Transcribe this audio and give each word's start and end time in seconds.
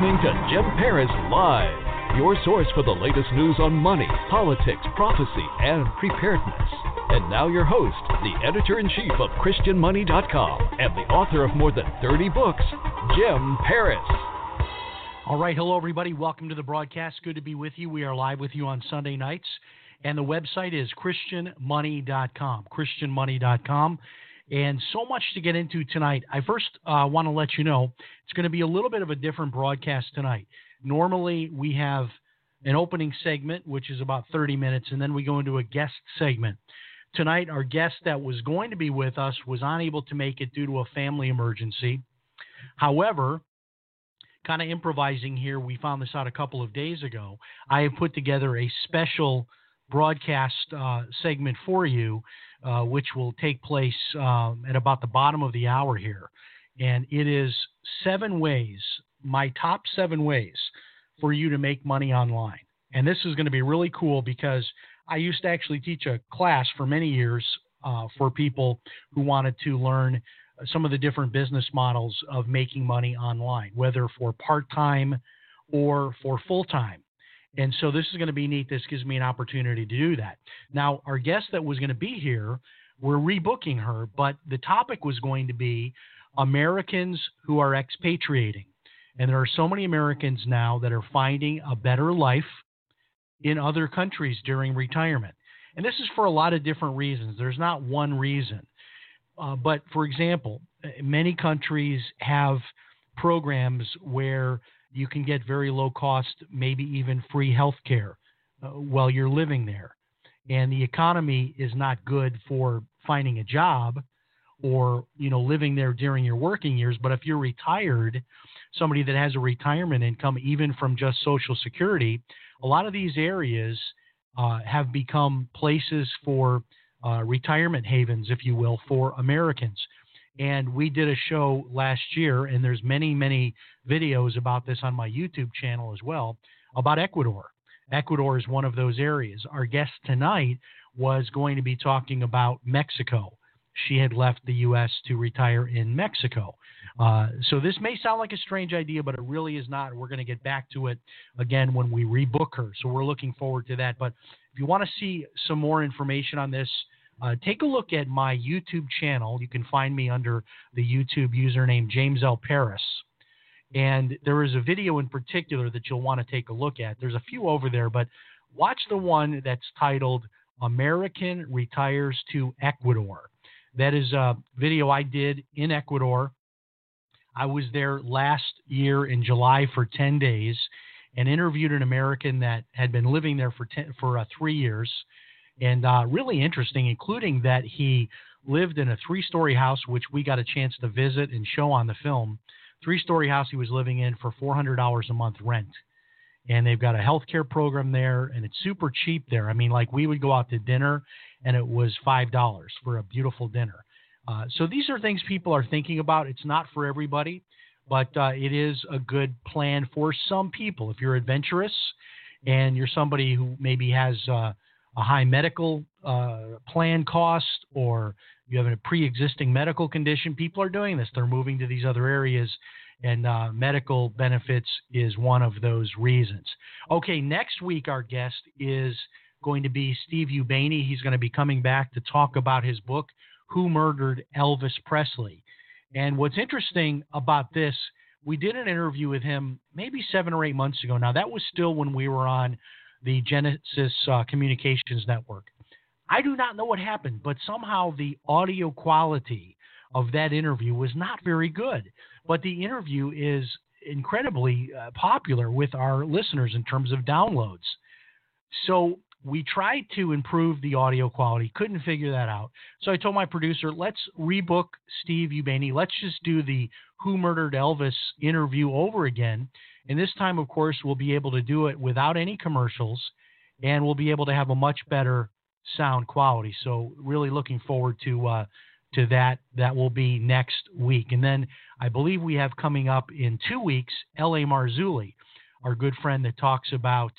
Listening 0.00 0.22
to 0.22 0.48
Jim 0.48 0.64
Paris 0.78 1.10
Live, 1.30 2.16
your 2.16 2.34
source 2.42 2.66
for 2.74 2.82
the 2.82 2.90
latest 2.90 3.30
news 3.34 3.56
on 3.58 3.74
money, 3.74 4.08
politics, 4.30 4.80
prophecy, 4.96 5.46
and 5.60 5.86
preparedness. 5.98 6.70
And 7.10 7.28
now 7.28 7.48
your 7.48 7.66
host, 7.66 7.96
the 8.22 8.46
editor-in-chief 8.46 9.12
of 9.18 9.28
ChristianMoney.com 9.42 10.68
and 10.78 10.96
the 10.96 11.12
author 11.12 11.44
of 11.44 11.54
more 11.54 11.70
than 11.70 11.84
30 12.00 12.30
books, 12.30 12.62
Jim 13.14 13.58
Paris. 13.66 13.98
All 15.26 15.38
right, 15.38 15.54
hello 15.54 15.76
everybody. 15.76 16.14
Welcome 16.14 16.48
to 16.48 16.54
the 16.54 16.62
broadcast. 16.62 17.16
Good 17.22 17.34
to 17.34 17.42
be 17.42 17.54
with 17.54 17.74
you. 17.76 17.90
We 17.90 18.04
are 18.04 18.14
live 18.14 18.40
with 18.40 18.52
you 18.54 18.66
on 18.68 18.82
Sunday 18.88 19.16
nights, 19.18 19.48
and 20.04 20.16
the 20.16 20.24
website 20.24 20.72
is 20.72 20.88
ChristianMoney.com. 20.96 22.68
ChristianMoney.com. 22.72 23.98
And 24.50 24.80
so 24.92 25.04
much 25.04 25.22
to 25.34 25.40
get 25.40 25.54
into 25.54 25.84
tonight. 25.84 26.24
I 26.32 26.40
first 26.40 26.66
uh, 26.84 27.06
want 27.08 27.26
to 27.26 27.30
let 27.30 27.50
you 27.56 27.64
know 27.64 27.92
it's 28.24 28.32
going 28.34 28.44
to 28.44 28.50
be 28.50 28.62
a 28.62 28.66
little 28.66 28.90
bit 28.90 29.02
of 29.02 29.10
a 29.10 29.14
different 29.14 29.52
broadcast 29.52 30.08
tonight. 30.14 30.46
Normally, 30.82 31.50
we 31.50 31.72
have 31.74 32.08
an 32.64 32.74
opening 32.74 33.12
segment, 33.22 33.66
which 33.66 33.90
is 33.90 34.00
about 34.00 34.24
30 34.32 34.56
minutes, 34.56 34.88
and 34.90 35.00
then 35.00 35.14
we 35.14 35.22
go 35.22 35.38
into 35.38 35.58
a 35.58 35.62
guest 35.62 35.94
segment. 36.18 36.56
Tonight, 37.14 37.48
our 37.48 37.62
guest 37.62 37.94
that 38.04 38.20
was 38.20 38.40
going 38.42 38.70
to 38.70 38.76
be 38.76 38.90
with 38.90 39.18
us 39.18 39.34
was 39.46 39.60
unable 39.62 40.02
to 40.02 40.14
make 40.14 40.40
it 40.40 40.52
due 40.52 40.66
to 40.66 40.80
a 40.80 40.84
family 40.94 41.28
emergency. 41.28 42.00
However, 42.76 43.40
kind 44.46 44.62
of 44.62 44.68
improvising 44.68 45.36
here, 45.36 45.58
we 45.60 45.76
found 45.76 46.00
this 46.00 46.14
out 46.14 46.26
a 46.26 46.32
couple 46.32 46.62
of 46.62 46.72
days 46.72 47.02
ago. 47.02 47.38
I 47.68 47.80
have 47.82 47.92
put 47.98 48.14
together 48.14 48.56
a 48.56 48.70
special 48.84 49.46
broadcast 49.90 50.54
uh, 50.76 51.02
segment 51.22 51.56
for 51.66 51.84
you, 51.84 52.22
uh, 52.64 52.82
which 52.82 53.06
will 53.16 53.32
take 53.34 53.62
place 53.62 53.94
um, 54.18 54.64
at 54.68 54.76
about 54.76 55.00
the 55.00 55.06
bottom 55.06 55.42
of 55.42 55.52
the 55.52 55.66
hour 55.66 55.96
here. 55.96 56.30
And 56.78 57.06
it 57.10 57.26
is 57.26 57.54
seven 58.04 58.40
ways, 58.40 58.80
my 59.22 59.52
top 59.60 59.82
seven 59.94 60.24
ways 60.24 60.56
for 61.20 61.32
you 61.32 61.50
to 61.50 61.58
make 61.58 61.84
money 61.84 62.12
online. 62.12 62.60
And 62.94 63.06
this 63.06 63.18
is 63.24 63.34
going 63.34 63.44
to 63.44 63.50
be 63.50 63.62
really 63.62 63.90
cool 63.90 64.22
because 64.22 64.66
I 65.08 65.16
used 65.16 65.42
to 65.42 65.48
actually 65.48 65.80
teach 65.80 66.06
a 66.06 66.20
class 66.32 66.66
for 66.76 66.86
many 66.86 67.08
years 67.08 67.44
uh, 67.84 68.06
for 68.16 68.30
people 68.30 68.80
who 69.12 69.22
wanted 69.22 69.54
to 69.64 69.78
learn 69.78 70.20
some 70.66 70.84
of 70.84 70.90
the 70.90 70.98
different 70.98 71.32
business 71.32 71.66
models 71.72 72.16
of 72.30 72.46
making 72.46 72.84
money 72.84 73.16
online, 73.16 73.70
whether 73.74 74.08
for 74.18 74.32
part 74.34 74.70
time 74.70 75.18
or 75.72 76.14
for 76.22 76.40
full 76.46 76.64
time. 76.64 77.02
And 77.56 77.74
so 77.80 77.90
this 77.90 78.06
is 78.12 78.16
going 78.16 78.28
to 78.28 78.32
be 78.32 78.46
neat. 78.46 78.68
This 78.70 78.82
gives 78.88 79.04
me 79.04 79.16
an 79.16 79.22
opportunity 79.22 79.84
to 79.84 79.98
do 79.98 80.16
that. 80.16 80.38
Now, 80.72 81.02
our 81.06 81.18
guest 81.18 81.46
that 81.52 81.64
was 81.64 81.78
going 81.78 81.88
to 81.88 81.94
be 81.94 82.18
here, 82.20 82.60
we're 83.00 83.16
rebooking 83.16 83.78
her, 83.78 84.08
but 84.16 84.36
the 84.48 84.58
topic 84.58 85.04
was 85.04 85.18
going 85.20 85.48
to 85.48 85.54
be 85.54 85.92
Americans 86.38 87.20
who 87.44 87.58
are 87.58 87.74
expatriating. 87.74 88.66
And 89.18 89.28
there 89.28 89.38
are 89.38 89.48
so 89.56 89.68
many 89.68 89.84
Americans 89.84 90.40
now 90.46 90.78
that 90.78 90.92
are 90.92 91.02
finding 91.12 91.60
a 91.68 91.74
better 91.74 92.12
life 92.12 92.44
in 93.42 93.58
other 93.58 93.88
countries 93.88 94.36
during 94.44 94.74
retirement. 94.74 95.34
And 95.76 95.84
this 95.84 95.94
is 96.00 96.08
for 96.14 96.26
a 96.26 96.30
lot 96.30 96.52
of 96.52 96.64
different 96.64 96.96
reasons. 96.96 97.36
There's 97.36 97.58
not 97.58 97.82
one 97.82 98.16
reason. 98.16 98.66
Uh, 99.38 99.56
but 99.56 99.82
for 99.92 100.04
example, 100.04 100.60
many 101.02 101.34
countries 101.34 102.00
have 102.18 102.58
programs 103.16 103.86
where 104.02 104.60
you 104.92 105.06
can 105.06 105.24
get 105.24 105.46
very 105.46 105.70
low 105.70 105.90
cost, 105.90 106.34
maybe 106.52 106.84
even 106.84 107.22
free 107.30 107.54
health 107.54 107.76
care 107.86 108.18
uh, 108.62 108.68
while 108.68 109.10
you're 109.10 109.28
living 109.28 109.64
there. 109.64 109.96
And 110.48 110.72
the 110.72 110.82
economy 110.82 111.54
is 111.58 111.72
not 111.74 112.04
good 112.04 112.38
for 112.48 112.82
finding 113.06 113.38
a 113.38 113.44
job 113.44 114.02
or 114.62 115.04
you 115.16 115.30
know 115.30 115.40
living 115.40 115.74
there 115.74 115.92
during 115.92 116.24
your 116.24 116.36
working 116.36 116.76
years 116.76 116.96
but 117.02 117.12
if 117.12 117.20
you're 117.24 117.38
retired 117.38 118.22
somebody 118.74 119.02
that 119.02 119.14
has 119.14 119.34
a 119.34 119.38
retirement 119.38 120.04
income 120.04 120.38
even 120.42 120.74
from 120.74 120.96
just 120.96 121.18
social 121.22 121.56
security 121.62 122.20
a 122.62 122.66
lot 122.66 122.86
of 122.86 122.92
these 122.92 123.12
areas 123.16 123.78
uh, 124.38 124.58
have 124.64 124.92
become 124.92 125.48
places 125.54 126.08
for 126.24 126.62
uh, 127.04 127.22
retirement 127.24 127.86
havens 127.86 128.28
if 128.30 128.44
you 128.44 128.54
will 128.54 128.78
for 128.86 129.14
americans 129.18 129.78
and 130.38 130.72
we 130.72 130.88
did 130.88 131.08
a 131.08 131.16
show 131.28 131.64
last 131.72 132.16
year 132.16 132.46
and 132.46 132.64
there's 132.64 132.82
many 132.82 133.14
many 133.14 133.54
videos 133.88 134.36
about 134.36 134.66
this 134.66 134.78
on 134.82 134.94
my 134.94 135.08
youtube 135.08 135.50
channel 135.60 135.92
as 135.92 136.02
well 136.02 136.36
about 136.76 136.98
ecuador 136.98 137.50
ecuador 137.92 138.38
is 138.38 138.46
one 138.48 138.64
of 138.64 138.76
those 138.76 138.98
areas 138.98 139.44
our 139.50 139.64
guest 139.64 139.92
tonight 140.04 140.58
was 140.96 141.28
going 141.30 141.56
to 141.56 141.62
be 141.62 141.76
talking 141.76 142.22
about 142.22 142.60
mexico 142.64 143.32
she 143.86 143.98
had 143.98 144.12
left 144.12 144.40
the 144.46 144.54
U.S. 144.54 144.90
to 145.06 145.16
retire 145.16 145.68
in 145.68 145.94
Mexico. 145.94 146.56
Uh, 146.98 147.28
so 147.48 147.60
this 147.60 147.76
may 147.80 147.96
sound 148.02 148.18
like 148.18 148.32
a 148.32 148.36
strange 148.36 148.74
idea, 148.74 149.02
but 149.02 149.14
it 149.14 149.22
really 149.22 149.56
is 149.56 149.68
not. 149.68 149.94
We're 149.94 150.08
going 150.08 150.18
to 150.18 150.24
get 150.24 150.42
back 150.42 150.68
to 150.72 150.88
it 150.88 150.98
again 151.38 151.72
when 151.72 151.90
we 151.90 152.04
rebook 152.04 152.54
her. 152.54 152.72
So 152.82 152.88
we're 152.88 153.04
looking 153.04 153.32
forward 153.38 153.66
to 153.68 153.76
that. 153.76 153.98
But 153.98 154.12
if 154.52 154.58
you 154.58 154.66
want 154.66 154.82
to 154.82 154.90
see 154.98 155.26
some 155.46 155.58
more 155.58 155.82
information 155.84 156.38
on 156.38 156.50
this, 156.50 156.68
uh, 157.22 157.36
take 157.44 157.62
a 157.62 157.66
look 157.66 157.92
at 157.92 158.08
my 158.08 158.36
YouTube 158.36 158.86
channel. 159.00 159.40
You 159.40 159.48
can 159.48 159.64
find 159.70 159.94
me 159.94 160.08
under 160.08 160.44
the 160.74 160.82
YouTube 160.82 161.34
username 161.34 161.88
James 161.88 162.22
L. 162.22 162.40
Paris. 162.42 162.82
And 163.74 164.16
there 164.24 164.42
is 164.42 164.54
a 164.54 164.60
video 164.60 164.98
in 164.98 165.08
particular 165.08 165.70
that 165.70 165.82
you'll 165.88 166.00
want 166.00 166.20
to 166.20 166.30
take 166.30 166.48
a 166.48 166.52
look 166.52 166.80
at. 166.80 166.96
There's 167.00 167.14
a 167.14 167.22
few 167.28 167.48
over 167.48 167.70
there, 167.70 167.88
but 167.88 168.08
watch 168.54 168.80
the 168.88 168.96
one 168.96 169.40
that's 169.44 169.62
titled 169.78 170.24
American 170.62 171.46
Retires 171.50 172.18
to 172.32 172.54
Ecuador. 172.60 173.30
That 173.76 173.94
is 173.94 174.12
a 174.12 174.36
video 174.58 174.90
I 174.90 175.02
did 175.02 175.44
in 175.54 175.70
Ecuador. 175.70 176.32
I 177.36 177.46
was 177.46 177.64
there 177.72 178.00
last 178.00 178.52
year 178.66 179.06
in 179.06 179.22
July 179.22 179.66
for 179.74 179.86
10 179.86 180.18
days 180.18 180.56
and 181.16 181.28
interviewed 181.28 181.72
an 181.72 181.82
American 181.82 182.40
that 182.40 182.64
had 182.72 182.90
been 182.90 183.04
living 183.04 183.36
there 183.36 183.52
for 183.52 183.66
10, 183.66 183.94
for 184.00 184.18
uh, 184.18 184.24
three 184.36 184.54
years. 184.54 184.90
And 185.60 185.84
uh, 185.84 186.04
really 186.08 186.42
interesting, 186.42 186.88
including 186.88 187.42
that 187.42 187.64
he 187.64 188.08
lived 188.46 188.78
in 188.78 188.90
a 188.90 188.98
three 189.06 189.22
story 189.22 189.54
house, 189.54 189.80
which 189.86 190.04
we 190.12 190.22
got 190.22 190.38
a 190.38 190.44
chance 190.44 190.74
to 190.80 190.88
visit 190.88 191.30
and 191.30 191.46
show 191.46 191.70
on 191.70 191.86
the 191.86 191.94
film. 192.02 192.38
Three 192.82 192.98
story 192.98 193.28
house 193.28 193.48
he 193.50 193.56
was 193.56 193.70
living 193.70 193.98
in 193.98 194.16
for 194.16 194.32
$400 194.40 195.10
a 195.10 195.12
month 195.12 195.36
rent. 195.42 195.68
And 196.48 196.66
they've 196.66 196.80
got 196.80 196.94
a 196.94 196.98
healthcare 196.98 197.48
program 197.48 197.92
there, 197.92 198.32
and 198.34 198.44
it's 198.46 198.56
super 198.62 198.90
cheap 199.04 199.24
there. 199.30 199.50
I 199.50 199.52
mean, 199.52 199.70
like 199.70 199.92
we 199.92 200.06
would 200.06 200.22
go 200.22 200.32
out 200.32 200.48
to 200.50 200.58
dinner 200.58 201.02
and 201.44 201.56
it 201.56 201.66
was 201.66 201.94
five 202.04 202.30
dollars 202.30 202.72
for 202.82 202.98
a 202.98 203.02
beautiful 203.02 203.48
dinner. 203.48 203.84
Uh, 204.26 204.44
so 204.56 204.66
these 204.66 204.88
are 204.88 204.98
things 204.98 205.20
people 205.28 205.52
are 205.52 205.64
thinking 205.64 205.98
about. 205.98 206.26
It's 206.26 206.44
not 206.44 206.66
for 206.72 206.86
everybody, 206.86 207.42
but 207.88 208.08
uh, 208.16 208.32
it 208.34 208.52
is 208.52 208.76
a 208.90 208.98
good 208.98 209.34
plan 209.46 209.88
for 209.94 210.14
some 210.28 210.50
people. 210.50 210.90
If 210.90 211.00
you're 211.00 211.16
adventurous 211.16 211.72
and 212.46 212.76
you're 212.76 212.88
somebody 212.94 213.34
who 213.34 213.56
maybe 213.58 213.90
has 213.90 214.16
uh, 214.28 214.52
a 214.96 215.02
high 215.02 215.24
medical 215.24 215.84
uh, 216.04 216.58
plan 216.68 217.04
cost 217.04 217.46
or 217.74 218.14
you 218.48 218.58
have 218.58 218.66
a 218.66 218.76
pre-existing 218.78 219.52
medical 219.52 219.88
condition, 219.88 220.34
people 220.34 220.62
are 220.62 220.68
doing 220.68 220.96
this. 220.96 221.08
They're 221.14 221.26
moving 221.26 221.58
to 221.60 221.66
these 221.66 221.84
other 221.84 222.06
areas 222.06 222.50
and 223.02 223.26
uh, 223.26 223.50
medical 223.52 224.10
benefits 224.10 224.68
is 224.92 225.16
one 225.16 225.42
of 225.42 225.54
those 225.62 225.90
reasons. 225.98 226.44
Okay, 226.90 227.20
next 227.20 227.62
week 227.62 227.88
our 227.88 228.02
guest 228.02 228.36
is 228.58 228.94
going 229.42 229.62
to 229.62 229.70
be 229.70 229.96
Steve 230.06 230.28
Ubaney. 230.28 230.86
He's 230.86 231.00
going 231.00 231.12
to 231.12 231.18
be 231.18 231.30
coming 231.30 231.62
back 231.62 231.92
to 231.94 232.00
talk 232.12 232.36
about 232.36 232.64
his 232.64 232.78
book, 232.80 233.06
Who 233.48 233.68
Murdered 233.68 234.24
Elvis 234.36 234.72
Presley. 234.84 235.42
And 235.94 236.16
what's 236.16 236.38
interesting 236.38 237.02
about 237.14 237.52
this, 237.54 237.74
we 238.24 238.36
did 238.36 238.54
an 238.54 238.68
interview 238.68 239.08
with 239.08 239.22
him 239.22 239.58
maybe 239.74 240.04
seven 240.12 240.32
or 240.32 240.44
eight 240.44 240.54
months 240.54 240.84
ago. 240.84 240.98
Now, 240.98 241.12
that 241.12 241.30
was 241.30 241.42
still 241.52 241.74
when 241.74 241.92
we 241.94 242.08
were 242.08 242.28
on 242.28 242.58
the 243.02 243.20
Genesis 243.22 243.92
uh, 244.10 244.24
Communications 244.28 245.04
Network. 245.06 245.44
I 246.08 246.22
do 246.22 246.36
not 246.36 246.56
know 246.56 246.64
what 246.64 246.78
happened, 246.78 247.22
but 247.22 247.36
somehow 247.46 247.94
the 247.96 248.18
audio 248.28 248.70
quality 248.70 249.56
of 249.94 250.12
that 250.12 250.32
interview 250.32 250.74
was 250.74 250.90
not 250.94 251.20
very 251.24 251.48
good. 251.48 251.90
But 252.26 252.42
the 252.42 252.64
interview 252.64 253.12
is 253.14 253.48
incredibly 253.86 254.70
uh, 254.78 254.90
popular 254.94 255.50
with 255.50 255.74
our 255.74 256.04
listeners 256.04 256.52
in 256.54 256.64
terms 256.64 256.92
of 256.92 257.00
downloads. 257.00 257.58
So 258.66 258.98
we 259.24 259.44
tried 259.44 259.84
to 259.94 260.12
improve 260.12 260.60
the 260.60 260.74
audio 260.74 261.08
quality, 261.08 261.52
couldn't 261.54 261.80
figure 261.80 262.10
that 262.10 262.28
out. 262.28 262.50
So 262.82 262.90
I 262.90 262.96
told 262.96 263.14
my 263.14 263.26
producer, 263.26 263.72
let's 263.72 264.00
rebook 264.18 264.66
Steve 265.02 265.30
Ubaney. 265.30 265.72
Let's 265.72 265.94
just 266.00 266.22
do 266.24 266.42
the 266.42 266.68
Who 267.00 267.18
Murdered 267.18 267.54
Elvis 267.54 267.94
interview 268.20 268.72
over 268.72 269.06
again. 269.06 269.48
And 269.88 269.98
this 269.98 270.12
time, 270.18 270.38
of 270.38 270.48
course, 270.48 270.76
we'll 270.84 270.94
be 270.94 271.14
able 271.14 271.30
to 271.32 271.42
do 271.42 271.66
it 271.66 271.78
without 271.78 272.16
any 272.16 272.36
commercials 272.36 273.00
and 273.62 273.84
we'll 273.84 273.94
be 273.94 274.10
able 274.10 274.26
to 274.26 274.34
have 274.34 274.50
a 274.50 274.54
much 274.54 274.80
better 274.88 275.30
sound 275.76 276.06
quality. 276.06 276.54
So 276.64 276.92
really 276.96 277.30
looking 277.30 277.60
forward 277.66 277.96
to 278.04 278.26
uh, 278.26 278.44
to 278.94 279.06
that. 279.06 279.38
That 279.56 279.74
will 279.74 279.90
be 279.90 280.18
next 280.18 280.68
week, 280.76 281.12
and 281.12 281.22
then 281.22 281.46
I 281.80 281.88
believe 281.88 282.22
we 282.22 282.34
have 282.34 282.56
coming 282.56 282.88
up 282.88 283.10
in 283.12 283.38
two 283.48 283.60
weeks 283.60 283.92
L.A. 284.18 284.40
Marzulli, 284.40 285.14
our 285.64 285.74
good 285.74 285.94
friend 286.02 286.24
that 286.24 286.38
talks 286.38 286.72
about 286.72 287.12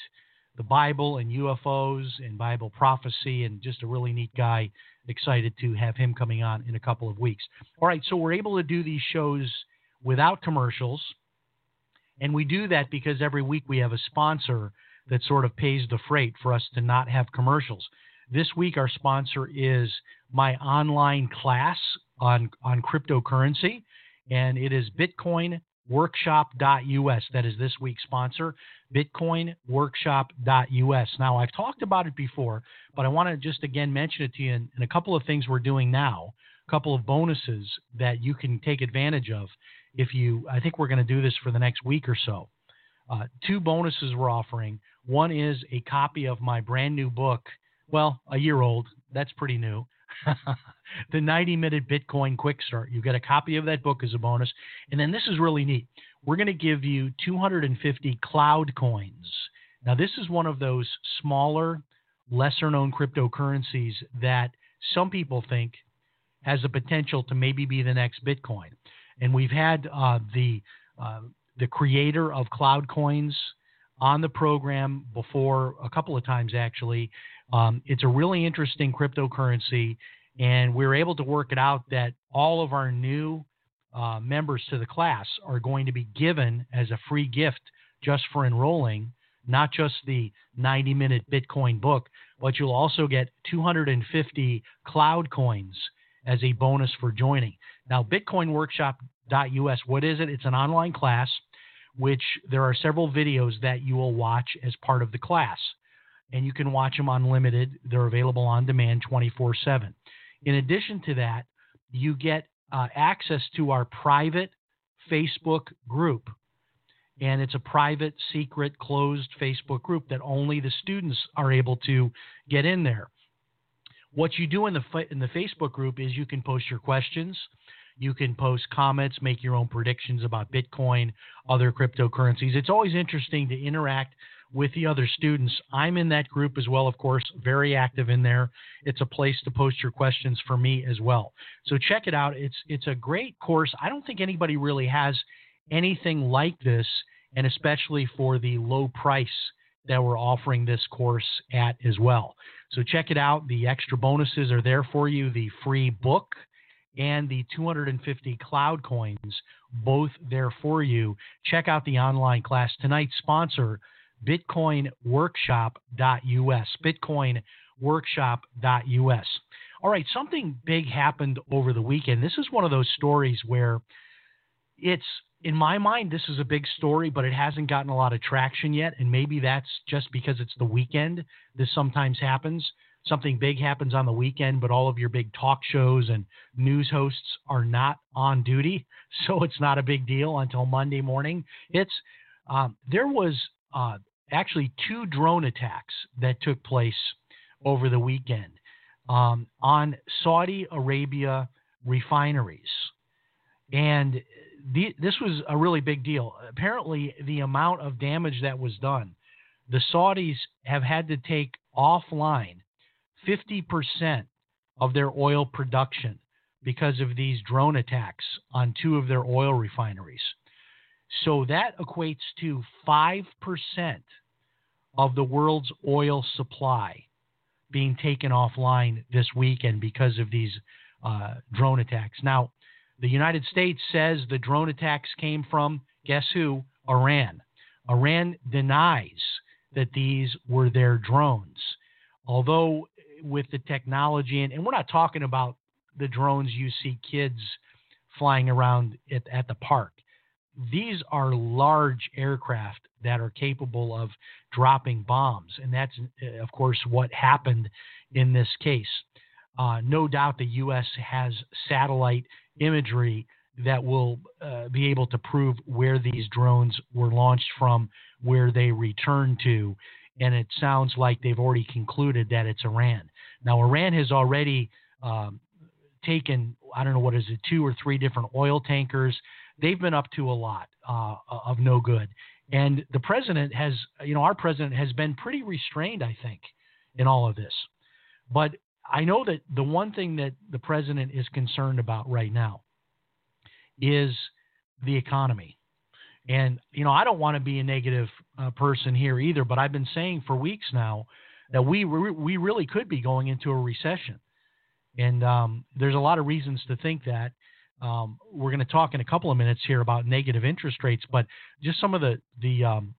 the 0.58 0.64
Bible 0.64 1.18
and 1.18 1.32
UFOs 1.32 2.08
and 2.20 2.38
Bible 2.38 2.72
prophecy, 2.72 3.46
and 3.46 3.62
just 3.62 3.84
a 3.84 3.88
really 3.88 4.12
neat 4.12 4.32
guy. 4.36 4.70
Excited 5.08 5.54
to 5.60 5.74
have 5.74 5.96
him 5.96 6.14
coming 6.14 6.44
on 6.44 6.64
in 6.68 6.76
a 6.76 6.80
couple 6.80 7.10
of 7.10 7.18
weeks. 7.18 7.44
All 7.82 7.88
right, 7.88 8.02
so 8.08 8.16
we're 8.16 8.34
able 8.34 8.58
to 8.58 8.64
do 8.64 8.84
these 8.84 9.02
shows 9.12 9.52
without 10.04 10.42
commercials. 10.42 11.02
And 12.22 12.34
we 12.34 12.46
do 12.46 12.70
that 12.70 12.90
because 12.90 13.22
every 13.22 13.42
week 13.42 13.64
we 13.68 13.80
have 13.80 13.92
a 13.92 13.98
sponsor 13.98 14.72
that 15.10 15.22
sort 15.24 15.44
of 15.44 15.54
pays 15.56 15.88
the 15.90 16.00
freight 16.08 16.36
for 16.42 16.54
us 16.54 16.64
to 16.76 16.82
not 16.82 17.10
have 17.10 17.32
commercials. 17.34 17.86
This 18.32 18.48
week, 18.56 18.78
our 18.78 18.88
sponsor 18.88 19.50
is 19.54 19.92
my 20.32 20.56
online 20.58 21.28
class 21.42 21.80
on, 22.22 22.50
on 22.64 22.82
cryptocurrency, 22.82 23.84
and 24.30 24.58
it 24.58 24.72
is 24.72 24.90
BitcoinWorkshop.us. 24.92 27.24
That 27.34 27.46
is 27.46 27.58
this 27.58 27.74
week's 27.82 28.04
sponsor, 28.04 28.56
BitcoinWorkshop.us. 28.96 31.10
Now, 31.20 31.38
I've 31.38 31.52
talked 31.52 31.82
about 31.82 32.08
it 32.08 32.16
before, 32.16 32.64
but 32.96 33.06
I 33.06 33.10
want 33.10 33.28
to 33.30 33.36
just 33.36 33.64
again 33.64 33.92
mention 33.92 34.24
it 34.24 34.34
to 34.36 34.44
you 34.44 34.54
in, 34.54 34.70
in 34.78 34.84
a 34.84 34.88
couple 34.88 35.14
of 35.16 35.24
things 35.24 35.50
we're 35.50 35.60
doing 35.60 35.92
now, 35.92 36.34
a 36.68 36.72
couple 36.72 36.96
of 36.96 37.06
bonuses 37.06 37.68
that 37.98 38.24
you 38.24 38.34
can 38.36 38.60
take 38.60 38.82
advantage 38.82 39.32
of 39.32 39.50
if 39.96 40.14
you, 40.14 40.48
I 40.50 40.60
think 40.60 40.78
we're 40.78 40.88
going 40.88 41.06
to 41.06 41.14
do 41.14 41.22
this 41.22 41.36
for 41.44 41.52
the 41.52 41.60
next 41.60 41.84
week 41.84 42.08
or 42.08 42.18
so. 42.26 42.50
Uh, 43.10 43.24
two 43.46 43.60
bonuses 43.60 44.16
we're 44.16 44.30
offering. 44.30 44.80
One 45.06 45.32
is 45.32 45.58
a 45.72 45.82
copy 45.82 46.28
of 46.28 46.40
my 46.40 46.62
brand 46.62 46.96
new 46.96 47.10
book, 47.10 47.42
well, 47.90 48.22
a 48.32 48.38
year 48.38 48.62
old. 48.62 48.88
That's 49.14 49.32
pretty 49.34 49.58
new. 49.58 49.86
the 51.12 51.22
90 51.22 51.56
minute 51.56 51.88
Bitcoin 51.88 52.38
quick 52.38 52.62
start. 52.62 52.90
You 52.92 53.02
get 53.02 53.16
a 53.16 53.20
copy 53.20 53.58
of 53.58 53.66
that 53.66 53.84
book 53.84 54.04
as 54.04 54.14
a 54.14 54.18
bonus. 54.18 54.52
And 54.92 55.00
then 55.00 55.12
this 55.12 55.28
is 55.28 55.40
really 55.40 55.66
neat. 55.66 55.88
We're 56.26 56.36
going 56.36 56.48
to 56.48 56.54
give 56.54 56.84
you 56.84 57.12
250 57.26 58.20
cloud 58.24 58.74
coins. 58.76 59.28
Now, 59.86 59.96
this 59.96 60.12
is 60.18 60.30
one 60.30 60.46
of 60.46 60.60
those 60.60 60.88
smaller, 61.22 61.82
lesser 62.30 62.70
known 62.70 62.92
cryptocurrencies 62.92 63.94
that 64.22 64.52
some 64.94 65.10
people 65.10 65.44
think 65.50 65.74
has 66.44 66.62
the 66.62 66.70
potential 66.70 67.24
to 67.24 67.36
maybe 67.36 67.66
be 67.66 67.82
the 67.82 67.94
next 67.94 68.24
Bitcoin. 68.24 68.70
And 69.22 69.34
we've 69.34 69.52
had 69.52 69.88
uh, 69.94 70.20
the 70.34 70.62
uh, 71.02 71.22
the 71.58 71.68
creator 71.68 72.34
of 72.34 72.50
Cloud 72.50 72.88
Coins 72.88 73.38
on 74.00 74.20
the 74.20 74.30
program 74.30 75.06
before 75.14 75.76
a 75.84 75.90
couple 75.90 76.18
of 76.18 76.26
times 76.26 76.54
actually. 76.56 77.10
Um, 77.54 77.82
it's 77.86 78.04
a 78.04 78.08
really 78.08 78.46
interesting 78.46 78.92
cryptocurrency, 78.92 79.98
and 80.40 80.74
we 80.74 80.86
are 80.86 80.96
able 80.96 81.16
to 81.16 81.24
work 81.24 81.52
it 81.52 81.58
out 81.58 81.84
that 81.92 82.14
all 82.32 82.64
of 82.64 82.74
our 82.74 82.92
new 82.92 83.44
uh, 83.94 84.20
members 84.22 84.64
to 84.70 84.78
the 84.78 84.86
class 84.86 85.28
are 85.46 85.60
going 85.60 85.86
to 85.86 85.92
be 85.92 86.08
given 86.16 86.66
as 86.74 86.90
a 86.92 87.00
free 87.10 87.28
gift 87.28 87.62
just 88.04 88.24
for 88.32 88.46
enrolling, 88.46 89.12
not 89.48 89.72
just 89.72 89.96
the 90.06 90.32
90 90.58 90.94
minute 90.94 91.30
Bitcoin 91.30 91.80
book, 91.80 92.08
but 92.40 92.58
you'll 92.58 92.72
also 92.72 93.06
get 93.06 93.30
250 93.50 94.64
cloud 94.88 95.30
coins 95.30 95.76
as 96.26 96.44
a 96.44 96.54
bonus 96.54 96.92
for 97.00 97.12
joining. 97.12 97.54
Now, 97.90 98.04
BitcoinWorkshop.us, 98.04 99.80
what 99.86 100.04
is 100.04 100.20
it? 100.20 100.30
It's 100.30 100.46
an 100.46 100.56
online 100.56 100.94
class 100.94 101.30
which 101.98 102.22
there 102.50 102.64
are 102.64 102.74
several 102.74 103.12
videos 103.12 103.60
that 103.62 103.82
you 103.82 103.96
will 103.96 104.14
watch 104.14 104.50
as 104.64 104.74
part 104.78 105.02
of 105.02 105.12
the 105.12 105.18
class. 105.18 105.58
And 106.34 106.46
you 106.46 106.54
can 106.54 106.72
watch 106.72 106.96
them 106.96 107.10
unlimited. 107.10 107.78
They're 107.84 108.08
available 108.08 108.44
on 108.44 108.66
demand 108.66 109.02
24 109.08 109.54
7. 109.66 109.94
In 110.44 110.56
addition 110.56 111.02
to 111.06 111.16
that, 111.16 111.44
you 111.92 112.16
get 112.16 112.48
uh, 112.72 112.88
access 112.96 113.42
to 113.58 113.72
our 113.72 113.86
private 113.86 114.52
Facebook 115.12 115.68
group. 115.88 116.30
And 117.20 117.42
it's 117.42 117.54
a 117.54 117.60
private, 117.60 118.14
secret, 118.32 118.80
closed 118.80 119.30
Facebook 119.40 119.84
group 119.84 120.08
that 120.10 120.22
only 120.24 120.60
the 120.60 120.72
students 120.82 121.20
are 121.36 121.52
able 121.52 121.76
to 121.86 122.12
get 122.50 122.66
in 122.66 122.84
there. 122.84 123.10
What 124.14 124.38
you 124.38 124.48
do 124.48 124.68
in 124.68 124.74
the 124.74 124.84
in 125.10 125.20
the 125.20 125.28
Facebook 125.28 125.72
group 125.72 126.00
is 126.00 126.18
you 126.18 126.26
can 126.26 126.42
post 126.42 126.70
your 126.70 126.80
questions. 126.80 127.38
You 127.98 128.14
can 128.14 128.36
post 128.36 128.70
comments, 128.72 129.18
make 129.22 129.44
your 129.44 129.56
own 129.56 129.68
predictions 129.68 130.24
about 130.24 130.52
Bitcoin, 130.52 131.14
other 131.50 131.72
cryptocurrencies. 131.72 132.56
It's 132.56 132.70
always 132.70 132.96
interesting 132.96 133.48
to 133.50 133.64
interact 133.64 134.16
with 134.54 134.74
the 134.74 134.86
other 134.86 135.08
students. 135.08 135.54
I'm 135.72 135.98
in 135.98 136.10
that 136.10 136.28
group 136.28 136.58
as 136.58 136.68
well, 136.68 136.88
of 136.88 136.98
course, 136.98 137.24
very 137.44 137.76
active 137.76 138.10
in 138.10 138.22
there. 138.22 138.52
It's 138.84 139.02
a 139.02 139.06
place 139.06 139.36
to 139.44 139.52
post 139.52 139.82
your 139.82 139.92
questions 139.92 140.42
for 140.46 140.58
me 140.58 140.86
as 140.86 141.00
well. 141.00 141.34
So 141.68 141.78
check 141.78 142.08
it 142.08 142.14
out. 142.14 142.36
It's 142.36 142.56
it's 142.68 142.88
a 142.88 142.96
great 142.96 143.38
course. 143.40 143.74
I 143.82 143.90
don't 143.90 144.06
think 144.06 144.20
anybody 144.20 144.58
really 144.58 144.88
has 144.88 145.18
anything 145.72 146.22
like 146.22 146.60
this, 146.60 146.88
and 147.36 147.48
especially 147.48 148.10
for 148.18 148.40
the 148.40 148.58
low 148.58 148.92
price 148.94 149.30
that 149.88 150.04
we're 150.04 150.20
offering 150.20 150.66
this 150.66 150.82
course 150.92 151.26
at 151.54 151.78
as 151.86 152.00
well. 152.00 152.36
So 152.72 152.84
check 152.84 153.12
it 153.12 153.18
out. 153.18 153.48
The 153.48 153.68
extra 153.68 153.98
bonuses 153.98 154.52
are 154.52 154.62
there 154.62 154.84
for 154.92 155.10
you. 155.10 155.30
The 155.30 155.50
free 155.64 155.90
book 155.90 156.28
and 156.98 157.30
the 157.30 157.46
250 157.56 158.38
cloud 158.42 158.84
coins, 158.84 159.42
both 159.72 160.12
there 160.30 160.54
for 160.62 160.84
you. 160.84 161.16
Check 161.46 161.68
out 161.68 161.86
the 161.86 162.00
online 162.00 162.42
class. 162.42 162.72
Tonight's 162.82 163.14
sponsor, 163.18 163.80
bitcoinworkshop.us. 164.28 166.68
Bitcoinworkshop.us. 166.86 169.28
All 169.84 169.90
right, 169.90 170.06
something 170.14 170.56
big 170.64 170.88
happened 170.88 171.40
over 171.52 171.74
the 171.74 171.82
weekend. 171.82 172.22
This 172.22 172.38
is 172.38 172.52
one 172.52 172.64
of 172.64 172.72
those 172.72 172.88
stories 172.96 173.40
where 173.46 173.82
it's, 174.78 175.04
in 175.44 175.56
my 175.56 175.78
mind, 175.78 176.12
this 176.12 176.28
is 176.30 176.40
a 176.40 176.44
big 176.44 176.66
story, 176.78 177.10
but 177.10 177.26
it 177.26 177.34
hasn't 177.34 177.70
gotten 177.70 177.90
a 177.90 177.96
lot 177.96 178.14
of 178.14 178.22
traction 178.22 178.74
yet. 178.74 178.94
And 179.00 179.12
maybe 179.12 179.40
that's 179.40 179.70
just 179.88 180.12
because 180.12 180.40
it's 180.40 180.54
the 180.58 180.66
weekend. 180.66 181.24
This 181.56 181.70
sometimes 181.74 182.20
happens 182.20 182.70
something 183.06 183.38
big 183.38 183.60
happens 183.60 183.94
on 183.94 184.06
the 184.06 184.12
weekend, 184.12 184.62
but 184.62 184.72
all 184.72 184.88
of 184.88 184.98
your 184.98 185.10
big 185.10 185.32
talk 185.34 185.60
shows 185.64 186.10
and 186.10 186.26
news 186.56 186.90
hosts 186.90 187.38
are 187.48 187.66
not 187.66 187.98
on 188.16 188.44
duty, 188.44 188.86
so 189.28 189.44
it's 189.44 189.60
not 189.60 189.78
a 189.78 189.84
big 189.84 190.06
deal 190.08 190.40
until 190.40 190.66
Monday 190.66 191.02
morning. 191.02 191.44
It's 191.72 191.92
um, 192.50 192.76
there 192.90 193.08
was 193.08 193.36
uh, 193.74 193.98
actually 194.32 194.72
two 194.88 195.06
drone 195.06 195.46
attacks 195.46 195.94
that 196.20 196.42
took 196.42 196.62
place 196.64 196.96
over 197.64 197.90
the 197.90 198.00
weekend 198.00 198.54
um, 199.10 199.48
on 199.62 199.96
Saudi 200.24 200.68
Arabia 200.72 201.48
refineries, 201.86 202.62
and 203.72 204.22
the, 204.74 204.96
this 205.00 205.16
was 205.20 205.42
a 205.48 205.58
really 205.58 205.82
big 205.82 206.04
deal. 206.04 206.36
Apparently, 206.50 207.16
the 207.26 207.40
amount 207.40 207.82
of 207.82 208.00
damage 208.00 208.42
that 208.42 208.58
was 208.58 208.78
done, 208.82 209.16
the 209.70 209.82
Saudis 209.94 210.38
have 210.64 210.84
had 210.84 211.08
to 211.08 211.18
take 211.18 211.52
offline 211.76 212.58
50% 213.28 214.26
of 214.80 214.94
their 214.94 215.12
oil 215.12 215.46
production 215.46 216.20
because 216.64 217.00
of 217.00 217.16
these 217.16 217.40
drone 217.48 217.76
attacks 217.76 218.26
on 218.54 218.74
two 218.82 218.98
of 218.98 219.08
their 219.08 219.24
oil 219.24 219.54
refineries. 219.54 220.22
So 221.24 221.46
that 221.50 221.78
equates 221.78 222.18
to 222.40 222.64
5% 222.88 223.26
of 224.98 225.16
the 225.16 225.24
world's 225.24 225.72
oil 225.88 226.26
supply 226.36 227.04
being 227.72 227.98
taken 228.02 228.32
offline 228.32 229.04
this 229.12 229.28
weekend 229.36 229.82
because 229.82 230.20
of 230.20 230.30
these 230.30 230.52
uh, 231.04 231.36
drone 231.54 231.80
attacks. 231.80 232.20
Now, 232.22 232.52
the 233.02 233.10
United 233.10 233.44
States 233.46 233.80
says 233.92 234.20
the 234.30 234.38
drone 234.38 234.70
attacks 234.70 235.10
came 235.20 235.46
from, 235.50 235.82
guess 236.06 236.26
who? 236.34 236.64
Iran. 236.90 237.42
Iran 237.90 238.38
denies 238.52 239.10
that 239.74 239.92
these 239.94 240.30
were 240.48 240.70
their 240.70 240.98
drones. 240.98 241.58
Although 242.28 242.88
with 243.24 243.46
the 243.52 243.60
technology, 243.60 244.44
and, 244.44 244.54
and 244.54 244.66
we're 244.66 244.72
not 244.72 244.90
talking 244.90 245.24
about 245.24 245.56
the 245.98 246.08
drones 246.08 246.52
you 246.52 246.70
see 246.82 247.00
kids 247.10 247.40
flying 248.18 248.50
around 248.50 248.98
at, 249.12 249.24
at 249.32 249.48
the 249.48 249.56
park. 249.56 249.94
These 250.72 251.02
are 251.12 251.34
large 251.34 252.10
aircraft 252.16 252.82
that 253.04 253.20
are 253.20 253.32
capable 253.32 253.96
of 253.96 254.10
dropping 254.52 255.04
bombs, 255.08 255.52
and 255.62 255.74
that's, 255.74 255.94
of 256.42 256.52
course, 256.52 256.78
what 256.90 257.12
happened 257.14 257.70
in 258.14 258.34
this 258.34 258.50
case. 258.62 258.88
Uh, 259.58 259.82
no 259.84 260.08
doubt 260.08 260.38
the 260.38 260.46
U.S. 260.46 260.86
has 261.04 261.34
satellite 261.68 262.26
imagery 262.60 263.28
that 263.66 263.84
will 263.84 264.20
uh, 264.42 264.70
be 264.70 264.90
able 264.90 265.08
to 265.08 265.18
prove 265.18 265.56
where 265.66 266.00
these 266.00 266.26
drones 266.32 266.78
were 266.94 267.12
launched 267.12 267.50
from, 267.60 267.90
where 268.22 268.52
they 268.52 268.72
returned 268.72 269.40
to, 269.44 269.76
and 270.20 270.34
it 270.34 270.48
sounds 270.60 270.94
like 270.98 271.22
they've 271.22 271.40
already 271.40 271.66
concluded 271.72 272.30
that 272.30 272.46
it's 272.46 272.64
Iran. 272.64 273.02
Now, 273.44 273.62
Iran 273.62 273.94
has 273.94 274.12
already 274.12 274.70
um, 275.04 275.40
taken, 276.06 276.56
I 276.76 276.84
don't 276.84 276.94
know 276.94 277.00
what 277.00 277.16
is 277.16 277.26
it, 277.30 277.40
two 277.50 277.66
or 277.66 277.76
three 277.82 277.98
different 277.98 278.30
oil 278.36 278.60
tankers. 278.60 279.18
They've 279.62 279.80
been 279.80 279.94
up 279.94 280.10
to 280.16 280.32
a 280.32 280.34
lot 280.34 280.70
uh, 280.88 281.16
of 281.30 281.60
no 281.60 281.80
good. 281.80 282.10
And 282.52 282.86
the 282.92 283.00
president 283.00 283.54
has, 283.54 283.74
you 284.04 284.14
know, 284.14 284.24
our 284.24 284.36
president 284.36 284.74
has 284.76 284.92
been 284.94 285.14
pretty 285.16 285.44
restrained, 285.44 286.04
I 286.04 286.18
think, 286.22 286.42
in 286.96 287.08
all 287.08 287.28
of 287.28 287.36
this. 287.36 287.54
But 288.32 288.52
I 288.90 289.04
know 289.04 289.24
that 289.26 289.42
the 289.54 289.64
one 289.64 289.92
thing 289.92 290.16
that 290.18 290.34
the 290.50 290.60
president 290.60 291.12
is 291.14 291.28
concerned 291.30 291.80
about 291.80 292.10
right 292.10 292.32
now 292.32 292.62
is 293.80 294.16
the 294.86 294.96
economy. 294.96 295.58
And, 296.30 296.60
you 296.72 296.84
know, 296.84 296.92
I 296.92 297.04
don't 297.04 297.20
want 297.20 297.36
to 297.36 297.40
be 297.40 297.60
a 297.60 297.64
negative 297.64 298.08
uh, 298.38 298.52
person 298.52 298.94
here 298.94 299.20
either, 299.20 299.44
but 299.44 299.58
I've 299.58 299.72
been 299.72 299.88
saying 299.94 300.24
for 300.28 300.36
weeks 300.36 300.66
now 300.74 301.06
that 301.52 301.64
we, 301.64 301.84
re- 301.84 302.12
we 302.12 302.38
really 302.38 302.66
could 302.66 302.88
be 302.88 303.02
going 303.02 303.28
into 303.28 303.50
a 303.52 303.56
recession. 303.56 304.20
And 304.98 305.24
um, 305.24 305.66
there's 305.76 305.96
a 305.96 306.00
lot 306.00 306.20
of 306.20 306.26
reasons 306.26 306.62
to 306.68 306.76
think 306.78 307.04
that. 307.06 307.32
Um, 307.82 308.20
we're 308.32 308.52
going 308.52 308.60
to 308.60 308.72
talk 308.72 308.94
in 308.94 309.02
a 309.02 309.06
couple 309.06 309.32
of 309.32 309.38
minutes 309.38 309.62
here 309.66 309.82
about 309.82 310.06
negative 310.06 310.46
interest 310.46 310.84
rates, 310.84 311.04
but 311.12 311.26
just 311.64 311.82
some 311.82 311.96
of 311.96 312.02
the 312.02 312.22
the 312.40 312.64
um, 312.64 312.94